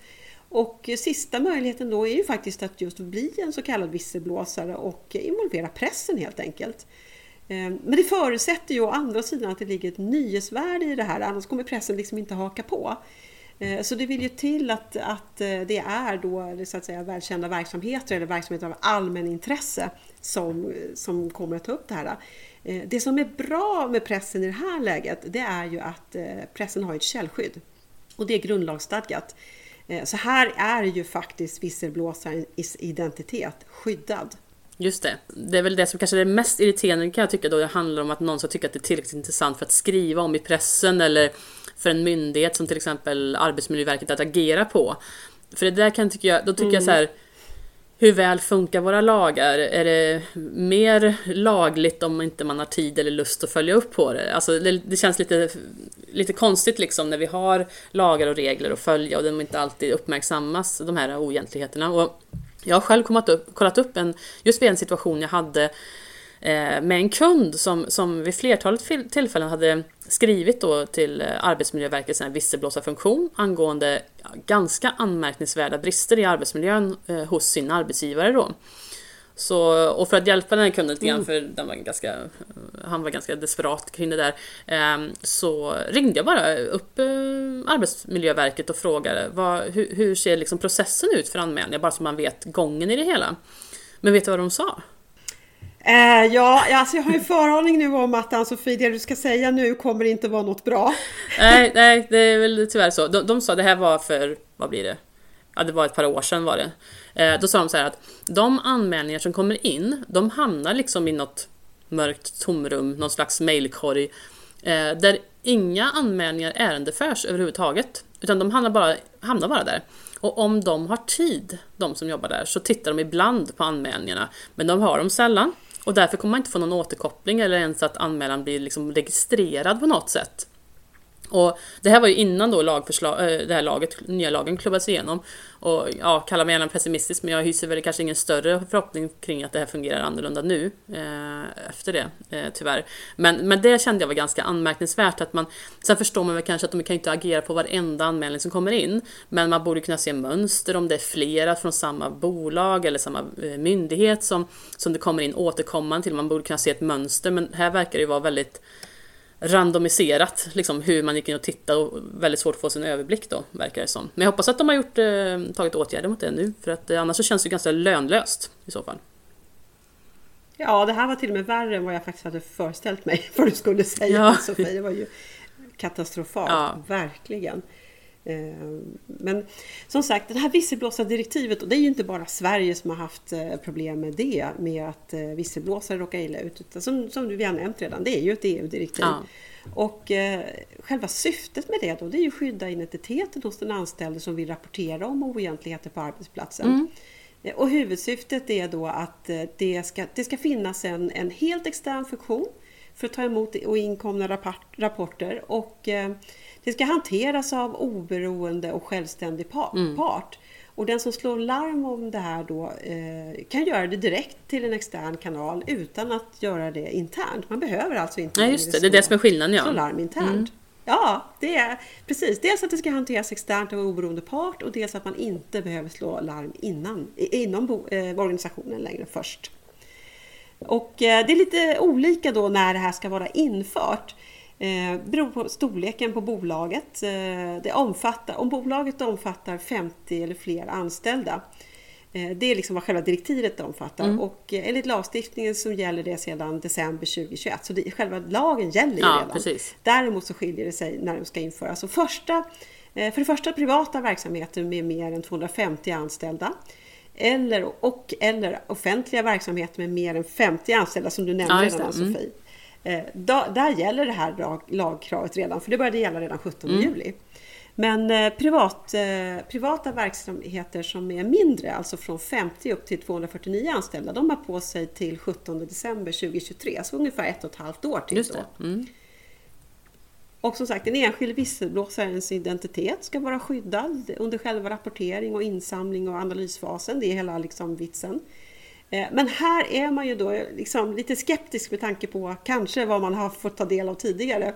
[0.50, 5.16] Och sista möjligheten då är ju faktiskt att just bli en så kallad visselblåsare och
[5.16, 6.88] involvera pressen helt enkelt.
[7.48, 11.04] Eh, men det förutsätter ju å andra sidan att det ligger ett nyhetsvärde i det
[11.04, 12.98] här, annars kommer pressen liksom inte haka på.
[13.60, 17.04] Eh, så det vill ju till att, att eh, det är då så att säga
[17.04, 19.89] välkända verksamheter eller verksamheter av allmänintresse
[20.22, 22.18] som, som kommer att ta upp det här.
[22.63, 26.15] Eh, det som är bra med pressen i det här läget det är ju att
[26.54, 27.62] pressen har ett källskydd
[28.15, 29.36] och det är grundlagsstadgat.
[30.04, 34.36] Så här är ju faktiskt visselblåsarens identitet skyddad.
[34.78, 35.18] Just det.
[35.28, 37.66] Det är väl det som kanske är det mest irriterande kan jag tycka då det
[37.66, 40.36] handlar om att någon ska tycka att det är tillräckligt intressant för att skriva om
[40.36, 41.32] i pressen eller
[41.78, 44.96] för en myndighet som till exempel Arbetsmiljöverket att agera på.
[45.56, 46.74] För det där kan tycka jag, då tycker mm.
[46.74, 47.10] jag så här
[47.98, 49.60] hur väl funkar våra lagar?
[49.60, 50.22] Är det
[50.54, 54.36] mer lagligt om inte man har tid eller lust att följa upp på det?
[54.36, 55.50] Alltså det, det, känns lite,
[56.12, 59.94] lite konstigt liksom när vi har lagar och regler att följa och de inte alltid
[59.94, 61.92] uppmärksammas, de här oegentligheterna.
[61.92, 62.22] Och
[62.65, 65.69] jag har själv kollat upp, kollat upp en, just vid en situation jag hade
[66.45, 72.21] Eh, med en kund som, som vid flertalet tillfällen hade skrivit då till eh, Arbetsmiljöverkets
[72.21, 74.01] visselblåsarfunktion angående
[74.45, 78.32] ganska anmärkningsvärda brister i arbetsmiljön eh, hos sin arbetsgivare.
[78.32, 78.51] Då.
[79.36, 81.25] Så, och för att hjälpa den här kunden lite grann, mm.
[81.25, 82.15] för den var ganska,
[82.84, 84.34] han var ganska desperat kring det där,
[85.21, 86.99] så ringde jag bara upp
[87.67, 92.15] Arbetsmiljöverket och frågade vad, hur, hur ser liksom processen ut för anmälningar, bara så man
[92.15, 93.36] vet gången i det hela.
[94.01, 94.82] Men vet du vad de sa?
[95.80, 99.51] Eh, ja, alltså jag har en föraning nu om att Ann-Sofie, det du ska säga
[99.51, 100.95] nu kommer inte vara något bra.
[101.39, 103.08] nej, nej, det är väl tyvärr så.
[103.08, 104.97] De, de sa det här var för, vad blir det?
[105.56, 106.71] Ja, det var ett par år sedan var det.
[107.23, 111.08] Eh, då sa de så här att de anmälningar som kommer in, de hamnar liksom
[111.08, 111.47] i något
[111.89, 114.04] mörkt tomrum, någon slags mailkorg,
[114.63, 118.04] eh, där inga anmälningar ärendeförs överhuvudtaget.
[118.22, 119.82] Utan de hamnar bara, hamnar bara där.
[120.20, 124.30] Och om de har tid, de som jobbar där, så tittar de ibland på anmälningarna.
[124.56, 125.52] Men de har dem sällan.
[125.86, 129.80] Och därför kommer man inte få någon återkoppling eller ens att anmälan blir liksom registrerad
[129.80, 130.48] på något sätt.
[131.30, 134.90] Och det här var ju innan då lagförslag, eh, det här laget, nya lagen klubbades
[134.90, 135.24] igenom.
[135.60, 139.44] Och ja, kalla mig gärna pessimistisk men jag hyser väl kanske ingen större förhoppning kring
[139.44, 142.86] att det här fungerar annorlunda nu eh, efter det, eh, tyvärr.
[143.16, 145.46] Men, men det kände jag var ganska anmärkningsvärt att man,
[145.86, 148.72] sen förstår man väl kanske att de kan inte agera på varenda anmälning som kommer
[148.72, 153.00] in, men man borde kunna se mönster om det är flera från samma bolag eller
[153.00, 156.14] samma eh, myndighet som, som det kommer in återkommande till.
[156.14, 158.62] Man borde kunna se ett mönster, men här verkar det ju vara väldigt
[159.46, 163.30] randomiserat liksom, hur man gick in och tittade och väldigt svårt att få sin överblick
[163.30, 164.10] då, verkar det som.
[164.16, 166.90] Men jag hoppas att de har gjort, eh, tagit åtgärder mot det nu, för att
[166.92, 168.98] eh, annars så känns det ganska lönlöst i så fall.
[170.58, 173.30] Ja, det här var till och med värre än vad jag faktiskt hade föreställt mig
[173.36, 174.36] vad du skulle säga Ja.
[174.42, 174.72] Sofie.
[174.74, 175.06] Det var ju
[175.78, 176.78] katastrofalt, Ja.
[176.88, 177.62] verkligen.
[178.26, 179.46] Eh, Men
[179.88, 183.34] som sagt, det här visselblåsardirektivet, och det är ju inte bara Sverige som har haft
[183.34, 186.62] eh, problem med det, med att eh, visselblåsare råkar illa ut.
[186.62, 189.06] Utan som, som vi har nämnt redan, det är ju ett EU-direktiv.
[189.06, 189.24] Ja.
[189.74, 190.42] Och eh,
[190.80, 194.36] själva syftet med det då, det är ju att skydda identiteten hos den anställde som
[194.36, 196.68] vill rapportera om oegentligheter på arbetsplatsen.
[196.68, 196.88] Mm.
[197.56, 202.48] Och huvudsyftet är då att det ska, det ska finnas en, en helt extern funktion
[202.96, 206.12] för att ta emot och inkomna rapport, rapporter och eh,
[206.65, 209.95] det ska hanteras av oberoende och självständig Mm.
[209.95, 210.39] part.
[210.75, 214.65] Och den som slår larm om det här då eh, kan göra det direkt till
[214.65, 217.49] en extern kanal utan att göra det internt.
[217.49, 218.80] Man behöver alltså inte Nej, just det.
[218.80, 219.63] Det är det slå- som är skillnaden, ja.
[219.63, 220.51] slå larm internt.
[220.86, 222.39] Ja, det är precis.
[222.41, 225.89] Dels att det ska hanteras externt av oberoende part och dels att man inte behöver
[225.89, 229.51] slå larm innan, inom bo, eh, organisationen längre först.
[230.60, 234.15] Och eh, det är lite olika då när det här ska vara infört.
[234.60, 237.04] Eh, beror på storleken på bolaget.
[237.04, 237.10] Eh,
[237.63, 241.41] det omfattar, om bolaget omfattar 50 eller fler anställda.
[242.13, 246.18] Eh, det är liksom vad själva direktivet omfattar och eh, enligt lagstiftningen så gäller det
[246.18, 247.65] sedan december 2021.
[247.65, 249.30] Så det, själva lagen gäller ju Ja, redan.
[249.34, 249.76] precis.
[249.84, 251.80] Däremot så skiljer det sig när de ska införas.
[251.80, 252.44] Så första,
[252.94, 256.54] för det första privata verksamheter med mer än 250 anställda.
[257.18, 261.91] Eller, och eller offentliga verksamheter med mer än 50 anställda som du nämnde Ja, redan
[261.91, 261.98] det.
[261.98, 262.32] Mm.
[262.86, 266.69] Eh, da, där gäller det här lag, lagkravet redan, för det började gälla redan 17
[266.69, 266.82] Mm.
[266.82, 267.13] juli.
[267.76, 273.71] Men eh, privat, eh, privata verksamheter som är mindre, alltså från 50 upp till 249
[273.76, 277.86] anställda, de har på sig till 17 december 2023, så ungefär ett och ett halvt
[277.86, 278.63] år till Just då.
[278.63, 278.86] Mm.
[280.41, 286.10] Och som sagt, en enskild visselblåsarens identitet ska vara skyddad under själva rapportering och insamling
[286.10, 287.00] och analysfasen.
[287.00, 288.19] Det är hela liksom vitsen.
[288.96, 293.02] Eh, Men här är man ju då liksom lite skeptisk med tanke på kanske vad
[293.02, 294.54] man har fått ta del av tidigare.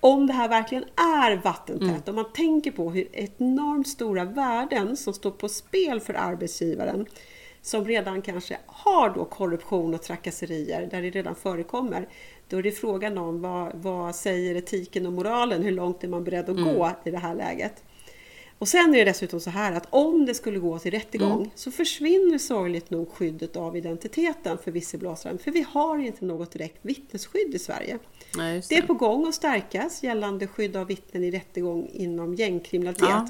[0.00, 5.12] Om det här verkligen är vattentätt, om man tänker på hur enormt stora värden som
[5.12, 7.06] står på spel för arbetsgivaren
[7.62, 12.08] som redan kanske har då korruption och trakasserier där det redan förekommer.
[12.48, 15.62] Då är det frågan om vad, vad säger etiken och moralen?
[15.62, 17.84] Hur långt är man beredd att gå i det här läget?
[18.62, 21.50] Och sen är det dessutom så här att om det skulle gå till rättegång Mm.
[21.54, 25.38] så försvinner sorgligt nog skyddet av identiteten för visselblåsaren.
[25.38, 27.98] För vi har inte något direkt vittnesskydd i Sverige.
[28.36, 33.08] Nej, Det är på gång att stärkas gällande skydd av vittnen i rättegång inom gängkriminalitet.
[33.08, 33.26] Ja.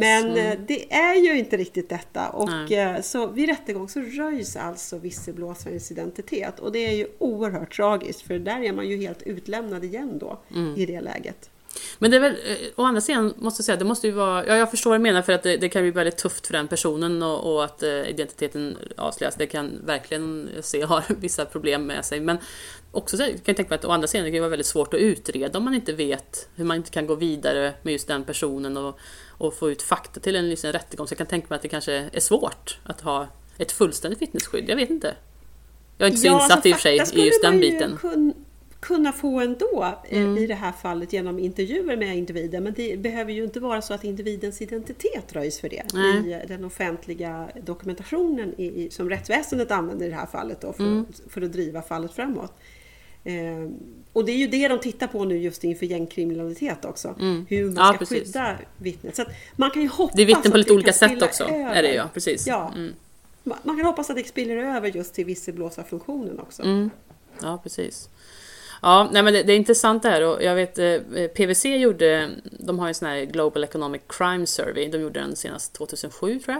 [0.00, 0.36] Men Mm.
[0.52, 2.28] eh, det är ju inte riktigt detta.
[2.28, 2.74] Och Nej.
[2.78, 6.58] eh, så vid rättegång så röjs alltså visselblåsarens identitet.
[6.60, 10.38] Och det är ju oerhört tragiskt för där är man ju helt utlämnad igen då
[10.54, 10.74] Mm.
[10.76, 11.50] i det läget.
[11.98, 14.46] Men det är väl, eh, å andra sidan måste jag säga, det måste ju vara,
[14.46, 16.52] ja jag förstår vad du menar för att det, det kan bli väldigt tufft för
[16.52, 19.34] den personen och, och att eh, identiteten avslöjas.
[19.34, 22.20] Det kan verkligen se har vissa problem med sig.
[22.20, 22.38] Men
[22.92, 24.94] också så, kan jag tänka mig att å andra sidan det kan vara väldigt svårt
[24.94, 28.24] att utreda om man inte vet hur man inte kan gå vidare med just den
[28.24, 31.06] personen och, och få ut fakta till en liksom, rättegång.
[31.06, 34.64] Så jag kan tänka mig att det kanske är svårt att ha ett fullständigt vittnesskydd.
[34.68, 35.14] Jag vet inte.
[35.98, 37.98] Jag är inte så insatt alltså, i och för sig i just den biten.
[38.02, 38.41] kun-
[38.82, 40.38] kunna få ändå Mm.
[40.38, 42.64] i det här fallet genom intervjuer med individen.
[42.64, 46.28] Men det behöver ju inte vara så att individens identitet röjs för det Nej.
[46.28, 50.84] i eh, den offentliga dokumentationen i, som rättsväsendet använder i det här fallet då för,
[50.84, 51.06] Mm.
[51.28, 52.52] för att driva fallet framåt.
[53.24, 53.68] Eh,
[54.12, 57.08] och det är ju det de tittar på nu just inför gängkriminalitet också.
[57.18, 57.74] Hur man Mm.
[57.76, 58.22] Ja, ska precis.
[58.24, 59.16] skydda vittnet.
[59.16, 59.24] Så
[59.56, 61.44] man kan ju hoppas Det är vittnen på lite olika sätt också.
[61.44, 61.74] över.
[61.74, 62.46] Är det ja, precis.
[62.46, 62.72] Ja.
[62.74, 62.92] Mm.
[63.44, 66.62] Man man kan hoppas att det spiller över just till visselblåsarfunktionen också.
[66.62, 66.90] Mm.
[67.42, 68.08] Ja, precis.
[68.84, 70.98] Ja, nej men det, det är intressant det här och jag vet eh,
[71.34, 75.72] PWC gjorde, de har en sån här Global Economic Crime Survey, de gjorde den senast
[75.72, 76.56] 2007 tror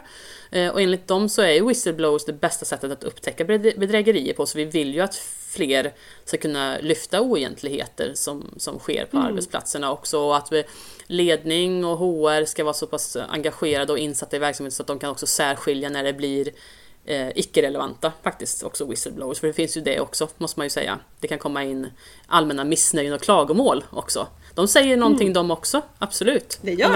[0.51, 0.63] jag.
[0.63, 4.35] Eh, och enligt dem så är ju whistleblowers det bästa sättet att upptäcka bedrä- bedrägerier
[4.35, 5.15] på, så vi vill ju att
[5.49, 5.93] fler
[6.25, 10.65] ska kunna lyfta oegentligheter som, som sker på arbetsplatserna också och att vi,
[11.07, 14.99] ledning och HR ska vara så pass engagerade och insatta i verksamheten så att de
[14.99, 16.49] kan också särskilja när det blir
[17.05, 20.99] eh, icke-relevanta faktiskt också whistleblowers, för det finns ju det också måste man ju säga.
[21.21, 21.91] Det kan komma in
[22.27, 24.27] allmänna missnöjen och klagomål också.
[24.55, 26.59] De säger någonting de också, absolut.
[26.62, 26.93] Det gör de,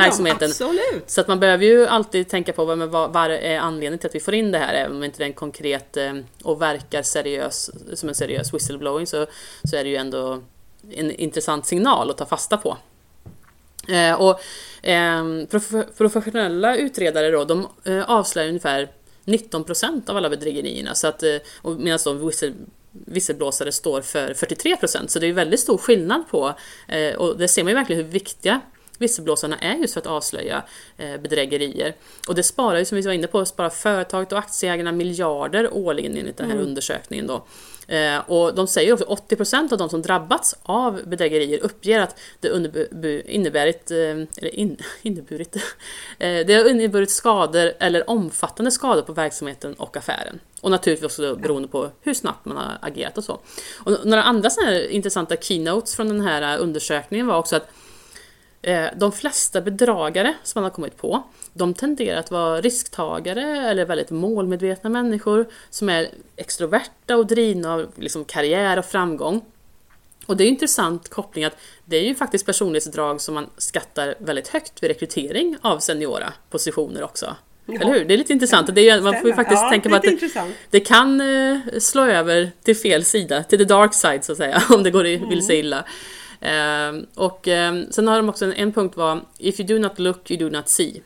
[0.46, 1.10] absolut.
[1.10, 4.14] Så att man behöver ju alltid tänka på vad, vad, vad är anledningen till att
[4.14, 7.02] vi får in det här, även om inte det är en konkret eh, och verkar
[7.02, 9.26] seriös, som en seriös whistleblowing så,
[9.64, 10.42] så är det ju ändå
[10.90, 12.76] en intressant signal att ta fasta på.
[13.88, 14.40] Eh, och
[14.82, 18.88] eh, prof- professionella utredare då, de eh, avslöjar ungefär
[19.26, 20.94] 19 procent av alla bedrägerierna.
[20.94, 21.98] Så att, eh, och medan
[23.06, 25.10] visselblåsare står för 43 procent.
[25.10, 26.54] Så det är väldigt stor skillnad på,
[26.88, 28.60] eh, och det ser man ju verkligen hur viktiga
[29.00, 30.62] visselblåsarna är just för att avslöja
[30.96, 31.94] eh, bedrägerier.
[32.28, 36.16] Och det sparar ju, som vi var inne på, sparar företaget och aktieägarna miljarder årligen
[36.16, 36.66] enligt den här mm.
[36.66, 37.26] undersökningen.
[37.26, 37.46] Då.
[37.88, 42.18] Eh, och de säger också att 80% av de som drabbats av bedrägerier uppger att
[42.40, 42.48] det
[43.28, 45.56] inneburit, eh, in, inneburit,
[46.18, 50.40] det har inneburit skador eller omfattande skador på verksamheten och affären.
[50.60, 53.40] Och naturligtvis också beroende på hur snabbt man har agerat och så.
[53.84, 57.68] Och några andra sådana intressanta keynotes från den här undersökningen var också att
[58.96, 64.10] de flesta bedragare som man har kommit på, de tenderar att vara risktagare eller väldigt
[64.10, 69.44] målmedvetna människor som är extroverta och drivna av liksom karriär och framgång.
[70.26, 74.48] Och det är intressant koppling att det är ju faktiskt personlighetsdrag som man skattar väldigt
[74.48, 77.36] högt vid rekrytering av seniora positioner också.
[77.66, 77.80] Ja.
[77.80, 78.04] Eller hur?
[78.04, 78.74] Det är lite intressant.
[78.74, 82.04] Det är, man får ju faktiskt ja, tänka på att det, det, kan eh, slå
[82.04, 85.28] över till fel sida, till the dark side så att säga, om det går mm.
[85.28, 85.84] vill sig illa.
[86.40, 89.98] Ehm, och ehm, sen har de också en, en punkt var If you do not
[89.98, 91.02] look, you do not see.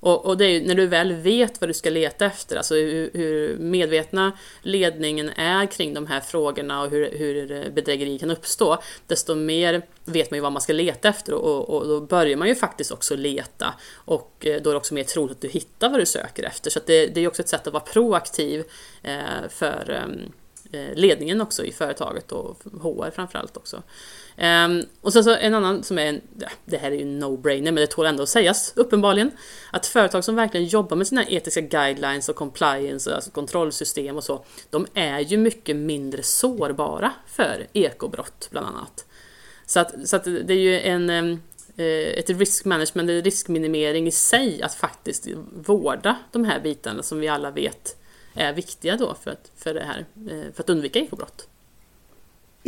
[0.00, 2.74] Och, och, det är ju när du väl vet vad du ska leta efter, alltså
[2.74, 8.78] hur, hur medvetna ledningen är kring de här frågorna och hur, hur bedrägeri kan uppstå,
[9.06, 12.48] desto mer vet man ju vad man ska leta efter och, och, då börjar man
[12.48, 15.88] ju faktiskt också leta och eh, då är det också mer troligt att du hittar
[15.88, 16.70] vad du söker efter.
[16.70, 18.64] Så det, det är också ett sätt att vara proaktiv
[19.02, 20.32] eh, för ehm,
[20.72, 23.82] eh, ledningen också i företaget och HR framförallt också.
[24.38, 27.62] Um, och sen så en annan som är, en, ja, det här är ju no-brainer
[27.62, 29.30] men det tål ändå att sägas uppenbarligen.
[29.70, 34.44] Att företag som verkligen jobbar med sina etiska guidelines och compliance, alltså kontrollsystem och så,
[34.70, 39.06] de är ju mycket mindre sårbara för ekobrott bland annat.
[39.66, 41.40] Så att, så att det är ju en, ehm,
[41.76, 45.28] eh, ett risk management, en riskminimering i sig att faktiskt
[45.66, 47.96] vårda de här bitarna som vi alla vet
[48.34, 51.48] är viktiga då för att, för det här, eh, för att undvika ekobrott.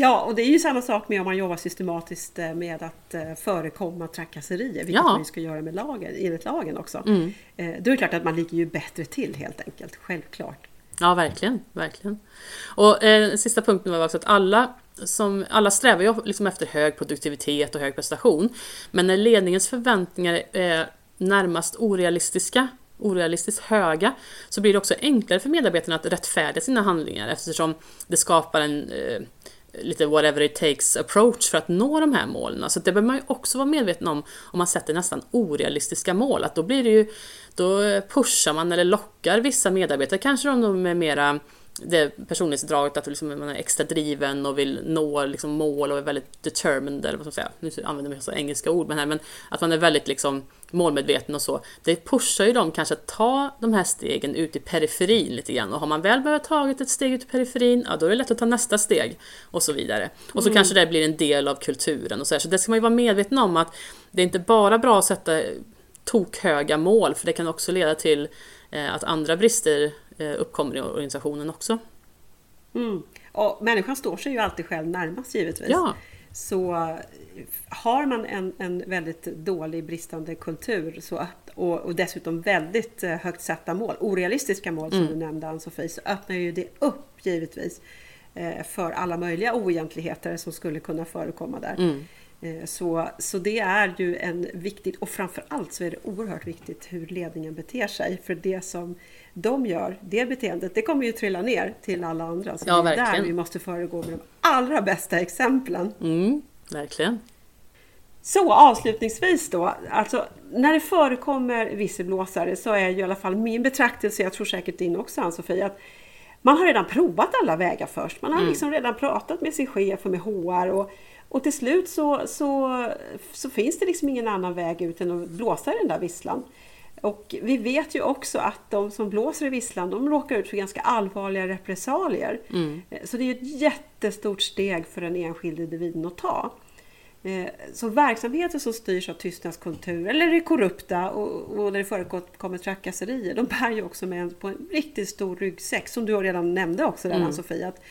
[0.01, 3.15] Ja, och det är ju samma sak med om man jobbar systematiskt eh, med att
[3.15, 5.03] eh, förekomma trakasserier, vilket ja.
[5.03, 7.03] man ska göra med lagen, enligt lagen också.
[7.07, 7.33] Mm.
[7.57, 10.69] Eh, då är det klart att man ligger ju bättre till helt enkelt, självklart.
[11.01, 12.19] Ja, verkligen, verkligen.
[12.77, 16.97] Och eh, sista punkten var också att alla, som, alla strävar ju liksom efter hög
[16.97, 18.49] produktivitet och hög prestation.
[18.91, 24.15] Men när ledningens förväntningar är närmast orealistiska orealistiskt höga
[24.49, 27.75] så blir det också enklare för medarbetarna att rättfärdiga sina handlingar eftersom
[28.07, 29.21] det skapar en eh,
[29.73, 32.71] lite whatever it takes approach för att nå de här målen.
[32.71, 36.45] Så det behöver man ju också vara medveten om om man sätter nästan orealistiska mål.
[36.45, 37.07] Att då blir det ju,
[37.55, 41.41] då pushar man eller lockar vissa medarbetare, kanske om de är mera
[41.83, 46.03] det personlighetsdraget att liksom man är extra driven och vill nå liksom mål och är
[46.03, 49.07] väldigt determined, eller vad ska man säga, nu använder jag så engelska ord men, här,
[49.07, 49.19] men
[49.51, 51.61] att man är väldigt liksom målmedveten och så.
[51.85, 55.73] Det pushar ju dem kanske att ta de här stegen ut i periferin lite grann
[55.73, 58.17] och har man väl behövt tagit ett steg ut i periferin, ja då är det
[58.17, 60.11] lätt att ta nästa steg och så vidare.
[60.33, 60.55] Och så mm.
[60.55, 62.41] kanske det blir en del av kulturen och så här.
[62.41, 63.75] Så det ska man ju vara medveten om att
[64.11, 65.43] det är inte bara bra att sätta
[66.05, 68.29] tokhöga mål för det kan också leda till
[68.71, 69.93] eh, att andra brister
[70.25, 71.79] uppkommer i organisationen också.
[72.75, 73.03] Mm.
[73.33, 75.69] Och människan står sig ju alltid själv närmast givetvis.
[75.71, 75.95] Ja.
[76.33, 76.97] Så eh,
[77.69, 83.41] har man en, en väldigt dålig bristande kultur så, och, och dessutom väldigt eh, högt
[83.41, 85.13] satta mål, orealistiska mål som mm.
[85.13, 87.81] du nämnde Ann-Sofie, så öppnar ju det upp givetvis
[88.65, 91.75] för alla möjliga oegentligheter som skulle kunna förekomma där.
[91.79, 92.67] Mm.
[92.67, 97.07] Så, så det är ju en viktigt och framförallt så är det oerhört viktigt hur
[97.07, 98.21] ledningen beter sig.
[98.25, 98.95] För det som
[99.35, 102.59] de gör, det beteendet, det kommer ju trilla ner till alla andra.
[102.59, 103.13] Så ja, det är verkligen.
[103.13, 105.93] där vi måste föregå med de allra bästa exemplen.
[106.01, 107.19] Mm, verkligen.
[108.23, 113.63] Så avslutningsvis då, alltså när det förekommer visselblåsare så är ju i alla fall min
[113.63, 115.79] betraktelse, jag tror säkert din också Ann-Sofie, att
[116.43, 118.23] man har redan provat alla vägar först.
[118.23, 118.49] Man har mm.
[118.49, 120.91] liksom redan pratat med sin chef och med HR och,
[121.29, 122.87] och till slut så, så,
[123.33, 126.45] så finns det liksom ingen annan väg ut än att blåsa i den där visslan.
[127.01, 130.57] Och vi vet ju också att de som blåser i visslan, de råkar ut för
[130.57, 132.41] ganska allvarliga repressalier.
[132.51, 132.83] Mm.
[132.91, 136.53] Eh, så det är ett jättestort steg för den enskilde individen att ta.
[137.23, 142.59] Eh, så verksamheter som styrs av tystnadskultur eller är korrupta och, och där det förekommer
[142.59, 146.55] trakasserier, de bär ju också med en, på en riktigt stor ryggsäck, som du redan
[146.55, 147.29] nämnde också där mm.
[147.69, 147.83] Att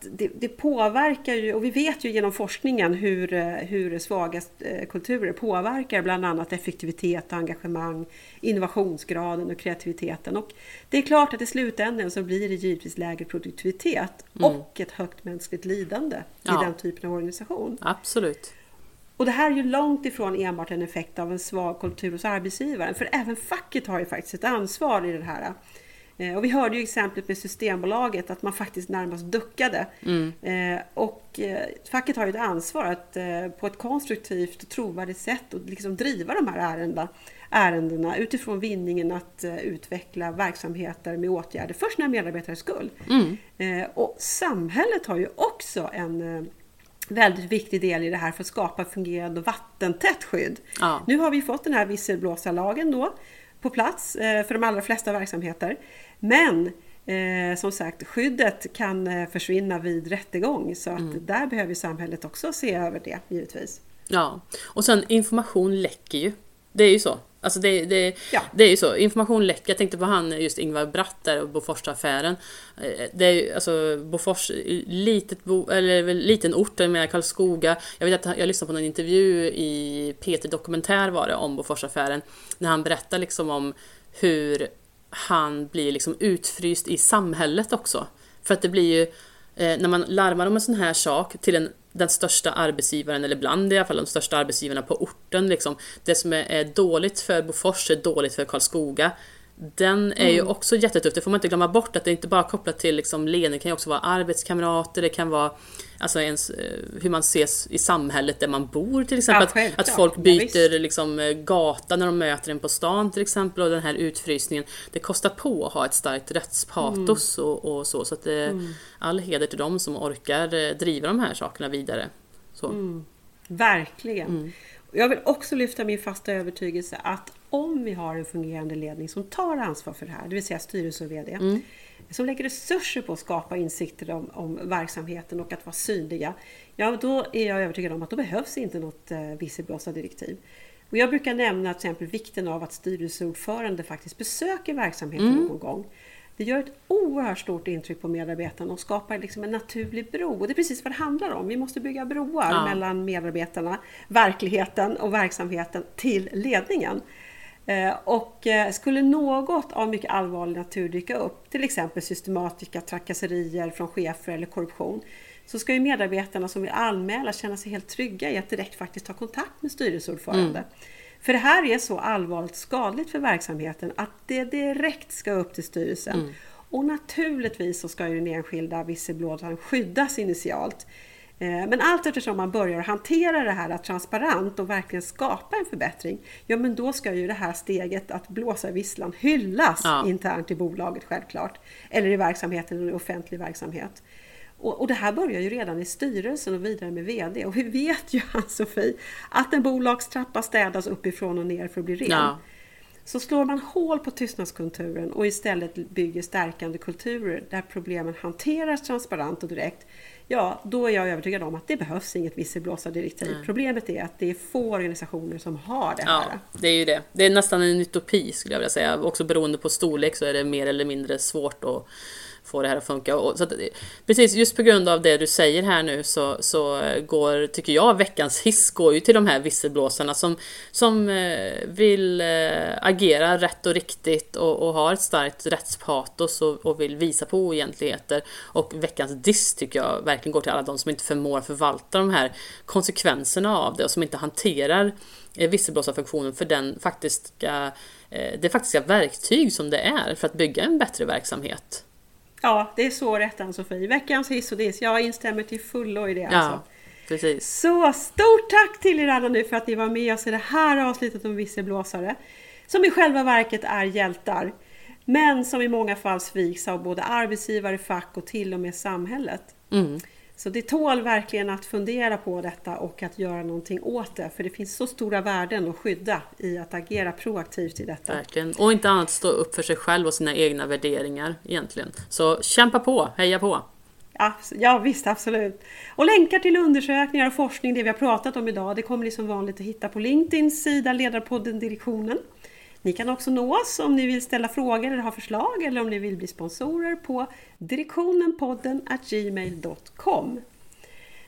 [0.00, 3.28] det, det, påverkar ju, och vi vet ju genom forskningen hur,
[3.64, 8.06] hur svaga eh, kulturer påverkar bland annat effektivitet, engagemang,
[8.40, 10.36] innovationsgraden och kreativiteten.
[10.36, 10.48] Och
[10.90, 14.50] det är klart att i slutändan så blir det givetvis lägre produktivitet mm.
[14.50, 16.62] och ett högt mänskligt lidande ja.
[16.62, 17.78] i den typen av organisation.
[17.80, 18.54] Absolut.
[19.16, 22.24] Och det här är ju långt ifrån enbart en effekt av en svag kultur hos
[22.24, 25.52] arbetsgivaren, för även facket har ju faktiskt ett ansvar i det här
[26.36, 29.86] och vi hörde ju exemplet med Systembolaget att man faktiskt närmast duckade.
[30.02, 30.32] Mm.
[30.42, 35.18] Eh, och eh, facket har ju ett ansvar att eh, på ett konstruktivt och trovärdigt
[35.18, 37.08] sätt och liksom driva de här ärendena,
[37.50, 42.90] ärendena utifrån vinningen att eh, utveckla verksamheter med åtgärder för sina medarbetares skull.
[43.10, 43.36] Mm.
[43.58, 46.42] Eh, och samhället har ju också en eh,
[47.08, 50.60] väldigt viktig del i det här för att skapa fungerande och vattentätt skydd.
[50.80, 51.02] Ja.
[51.06, 53.14] Nu har vi fått den här visselblåsarlagen då
[53.60, 55.76] på plats eh, för de allra flesta verksamheter.
[56.18, 56.66] Men
[57.06, 61.26] eh, som sagt, skyddet kan eh, försvinna vid rättegång så att Mm.
[61.26, 63.80] där behöver samhället också se över det givetvis.
[64.08, 66.32] Ja, och sen information läcker ju.
[66.72, 67.18] Det är ju så.
[67.40, 68.42] Alltså det, det, Ja.
[68.54, 68.96] det är ju så.
[68.96, 69.70] Information läcker.
[69.70, 72.36] Jag tänkte på han just Ingvar Bratt där och Boforsaffären.
[72.82, 74.50] Eh, Det är ju alltså Bofors,
[74.86, 77.76] litet bo, eller liten ort med Karlskoga.
[77.98, 82.22] Jag vet att jag lyssnade på en intervju i P3 Dokumentär var det om Boforsaffären.
[82.58, 83.74] När han berättar liksom om
[84.20, 84.68] hur
[85.10, 88.06] han blir liksom utfryst i samhället också.
[88.42, 89.02] För att det blir ju
[89.56, 93.36] eh, när man larmar om en sån här sak till en, den största arbetsgivaren, eller
[93.36, 95.48] bland i alla fall de största arbetsgivarna på orten.
[95.48, 99.12] Liksom, det som är, är dåligt för Bofors är dåligt för Karlskoga.
[99.58, 102.28] Den är ju också jättetufft, det får man inte glömma bort att det är inte
[102.28, 105.50] bara kopplat till liksom ledning, det kan ju också vara arbetskamrater, det kan vara
[105.98, 109.48] alltså ens, eh, hur man ses i samhället där man bor till exempel.
[109.54, 113.10] Ja, att, att folk Ja, byter liksom, eh, gata när de möter en på stan
[113.10, 114.64] till exempel och den här utfrysningen.
[114.92, 118.04] Det kostar på att ha ett starkt rättspatos och, och så.
[118.04, 118.60] Så att det,
[118.98, 122.08] all heder till dem som orkar eh, driva de här sakerna vidare.
[122.54, 123.02] Så.
[123.48, 124.28] Verkligen.
[124.28, 124.52] Mm.
[124.92, 129.24] Jag vill också lyfta min fasta övertygelse att om vi har en fungerande ledning som
[129.24, 131.60] tar ansvar för det här, det vill säga styrelse och VD, Mm.
[132.10, 136.34] som lägger resurser på att skapa insikter om, om verksamheten och att vara synliga,
[136.76, 140.36] ja då är jag övertygad om att då behövs inte något eh, visselblåsardirektiv.
[140.90, 145.44] Och jag brukar nämna till exempel vikten av att styrelseordförande faktiskt besöker verksamheten Mm.
[145.44, 145.86] någon gång.
[146.36, 150.32] Det gör ett oerhört stort intryck på medarbetarna och skapar liksom en naturlig bro.
[150.40, 151.48] Och det är precis vad det handlar om.
[151.48, 152.64] Vi måste bygga broar Ja.
[152.64, 153.78] mellan medarbetarna,
[154.08, 157.00] verkligheten och verksamheten till ledningen.
[157.66, 163.70] Eh, Och eh, skulle något av mycket allvarlig natur dyka upp, till exempel systematiska trakasserier
[163.70, 165.00] från chefer eller korruption,
[165.46, 169.06] så ska ju medarbetarna som vill anmäla känna sig helt trygga i att direkt faktiskt
[169.06, 170.64] ta kontakt med styrelseordförande.
[171.20, 175.64] För det här är så allvarligt skadligt för verksamheten att det direkt ska upp till
[175.64, 176.34] styrelsen.
[176.70, 180.86] Och naturligtvis så ska ju den enskilda visselblåsaren skyddas initialt.
[181.38, 186.18] Eh, Men allt eftersom man börjar hantera det här transparent och verkligen skapa en förbättring,
[186.46, 190.04] ja men då ska ju det här steget att blåsa visslan hyllas Ja.
[190.06, 191.58] internt i bolaget självklart.
[191.90, 194.02] Eller i verksamheten eller i offentlig verksamhet.
[194.58, 197.44] Och, och det här börjar ju redan i styrelsen och vidare med VD.
[197.44, 198.94] Och vi vet ju Ann-Sofie
[199.30, 202.10] att en bolagstrappa städas uppifrån och ner för att bli ren.
[202.10, 202.38] Ja.
[203.04, 209.42] Så slår man hål på tystnadskulturen och istället bygger stärkande kulturer där problemen hanteras transparent
[209.42, 209.86] och direkt,
[210.28, 213.36] ja, då är jag övertygad om att det behövs inget visselblåsardirektiv.
[213.44, 216.24] Problemet är att det är få organisationer som har det här.
[216.30, 217.02] Ja, det är ju det.
[217.12, 219.00] Det är nästan en utopi skulle jag vilja säga.
[219.00, 221.86] Också beroende på storlek så är det mer eller mindre svårt att
[222.46, 223.16] få det här att funka.
[223.16, 223.52] Och, så att,
[224.06, 227.98] precis, just på grund av det du säger här nu så, så går, tycker jag,
[227.98, 230.36] veckans hiss går ju till de här visselblåsarna som,
[230.70, 232.26] som eh, vill eh,
[232.82, 237.38] agera rätt och riktigt och, och har ett starkt rättspatos och, och vill visa på
[237.38, 238.22] oegentligheter.
[238.40, 242.10] Och veckans diss tycker jag verkligen går till alla de som inte förmår förvalta de
[242.10, 242.32] här
[242.64, 244.92] konsekvenserna av det och som inte hanterar
[245.36, 247.72] eh, visselblåsarfunktionen för den faktiska,
[248.38, 251.84] det faktiska verktyg som det är för att bygga en bättre verksamhet.
[252.42, 253.86] Ja, det är så rätt Ann-Sofie.
[253.86, 254.82] Veckans hiss och diss.
[254.82, 256.60] Jag instämmer till fullo i det Ja, alltså.
[257.08, 257.60] precis.
[257.60, 260.40] Så stort tack till er alla nu för att ni var med oss i det
[260.44, 262.14] här avsnittet om visselblåsare.
[262.66, 264.52] Som i själva verket är hjältar.
[265.04, 269.42] Men som i många fall sviks av både arbetsgivare, fack och till och med samhället.
[269.72, 270.00] Mm.
[270.38, 274.30] Så det tål verkligen att fundera på detta och att göra någonting åt det.
[274.36, 278.14] För det finns så stora värden att skydda i att agera proaktivt i detta.
[278.14, 278.54] Verkligen.
[278.58, 281.88] Och inte annat stå upp för sig själv och sina egna värderingar egentligen.
[282.08, 283.62] Så kämpa på, heja på!
[284.58, 285.62] Ja visst, absolut.
[285.96, 289.10] Och länkar till undersökningar och forskning, det vi har pratat om idag, det kommer ni
[289.10, 292.18] som vanligt att hitta på LinkedIns sida Ledarpodden Direktionen.
[292.86, 295.90] Ni kan också nå oss om ni vill ställa frågor eller ha förslag eller om
[295.90, 297.26] ni vill bli sponsorer på
[297.58, 298.80] direktionenpodden
[299.10, 300.40] gmail.com.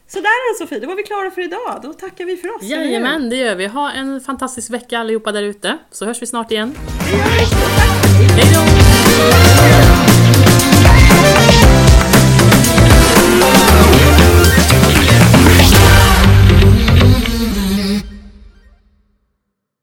[0.06, 1.80] Sådär Ann-Sofie, då var vi klara för idag.
[1.82, 2.62] Då tackar vi för oss.
[2.62, 3.66] Jajamän, det gör vi.
[3.66, 5.78] Ha en fantastisk vecka allihopa där ute.
[5.90, 6.74] Så hörs vi snart igen.
[8.36, 9.97] Hej då!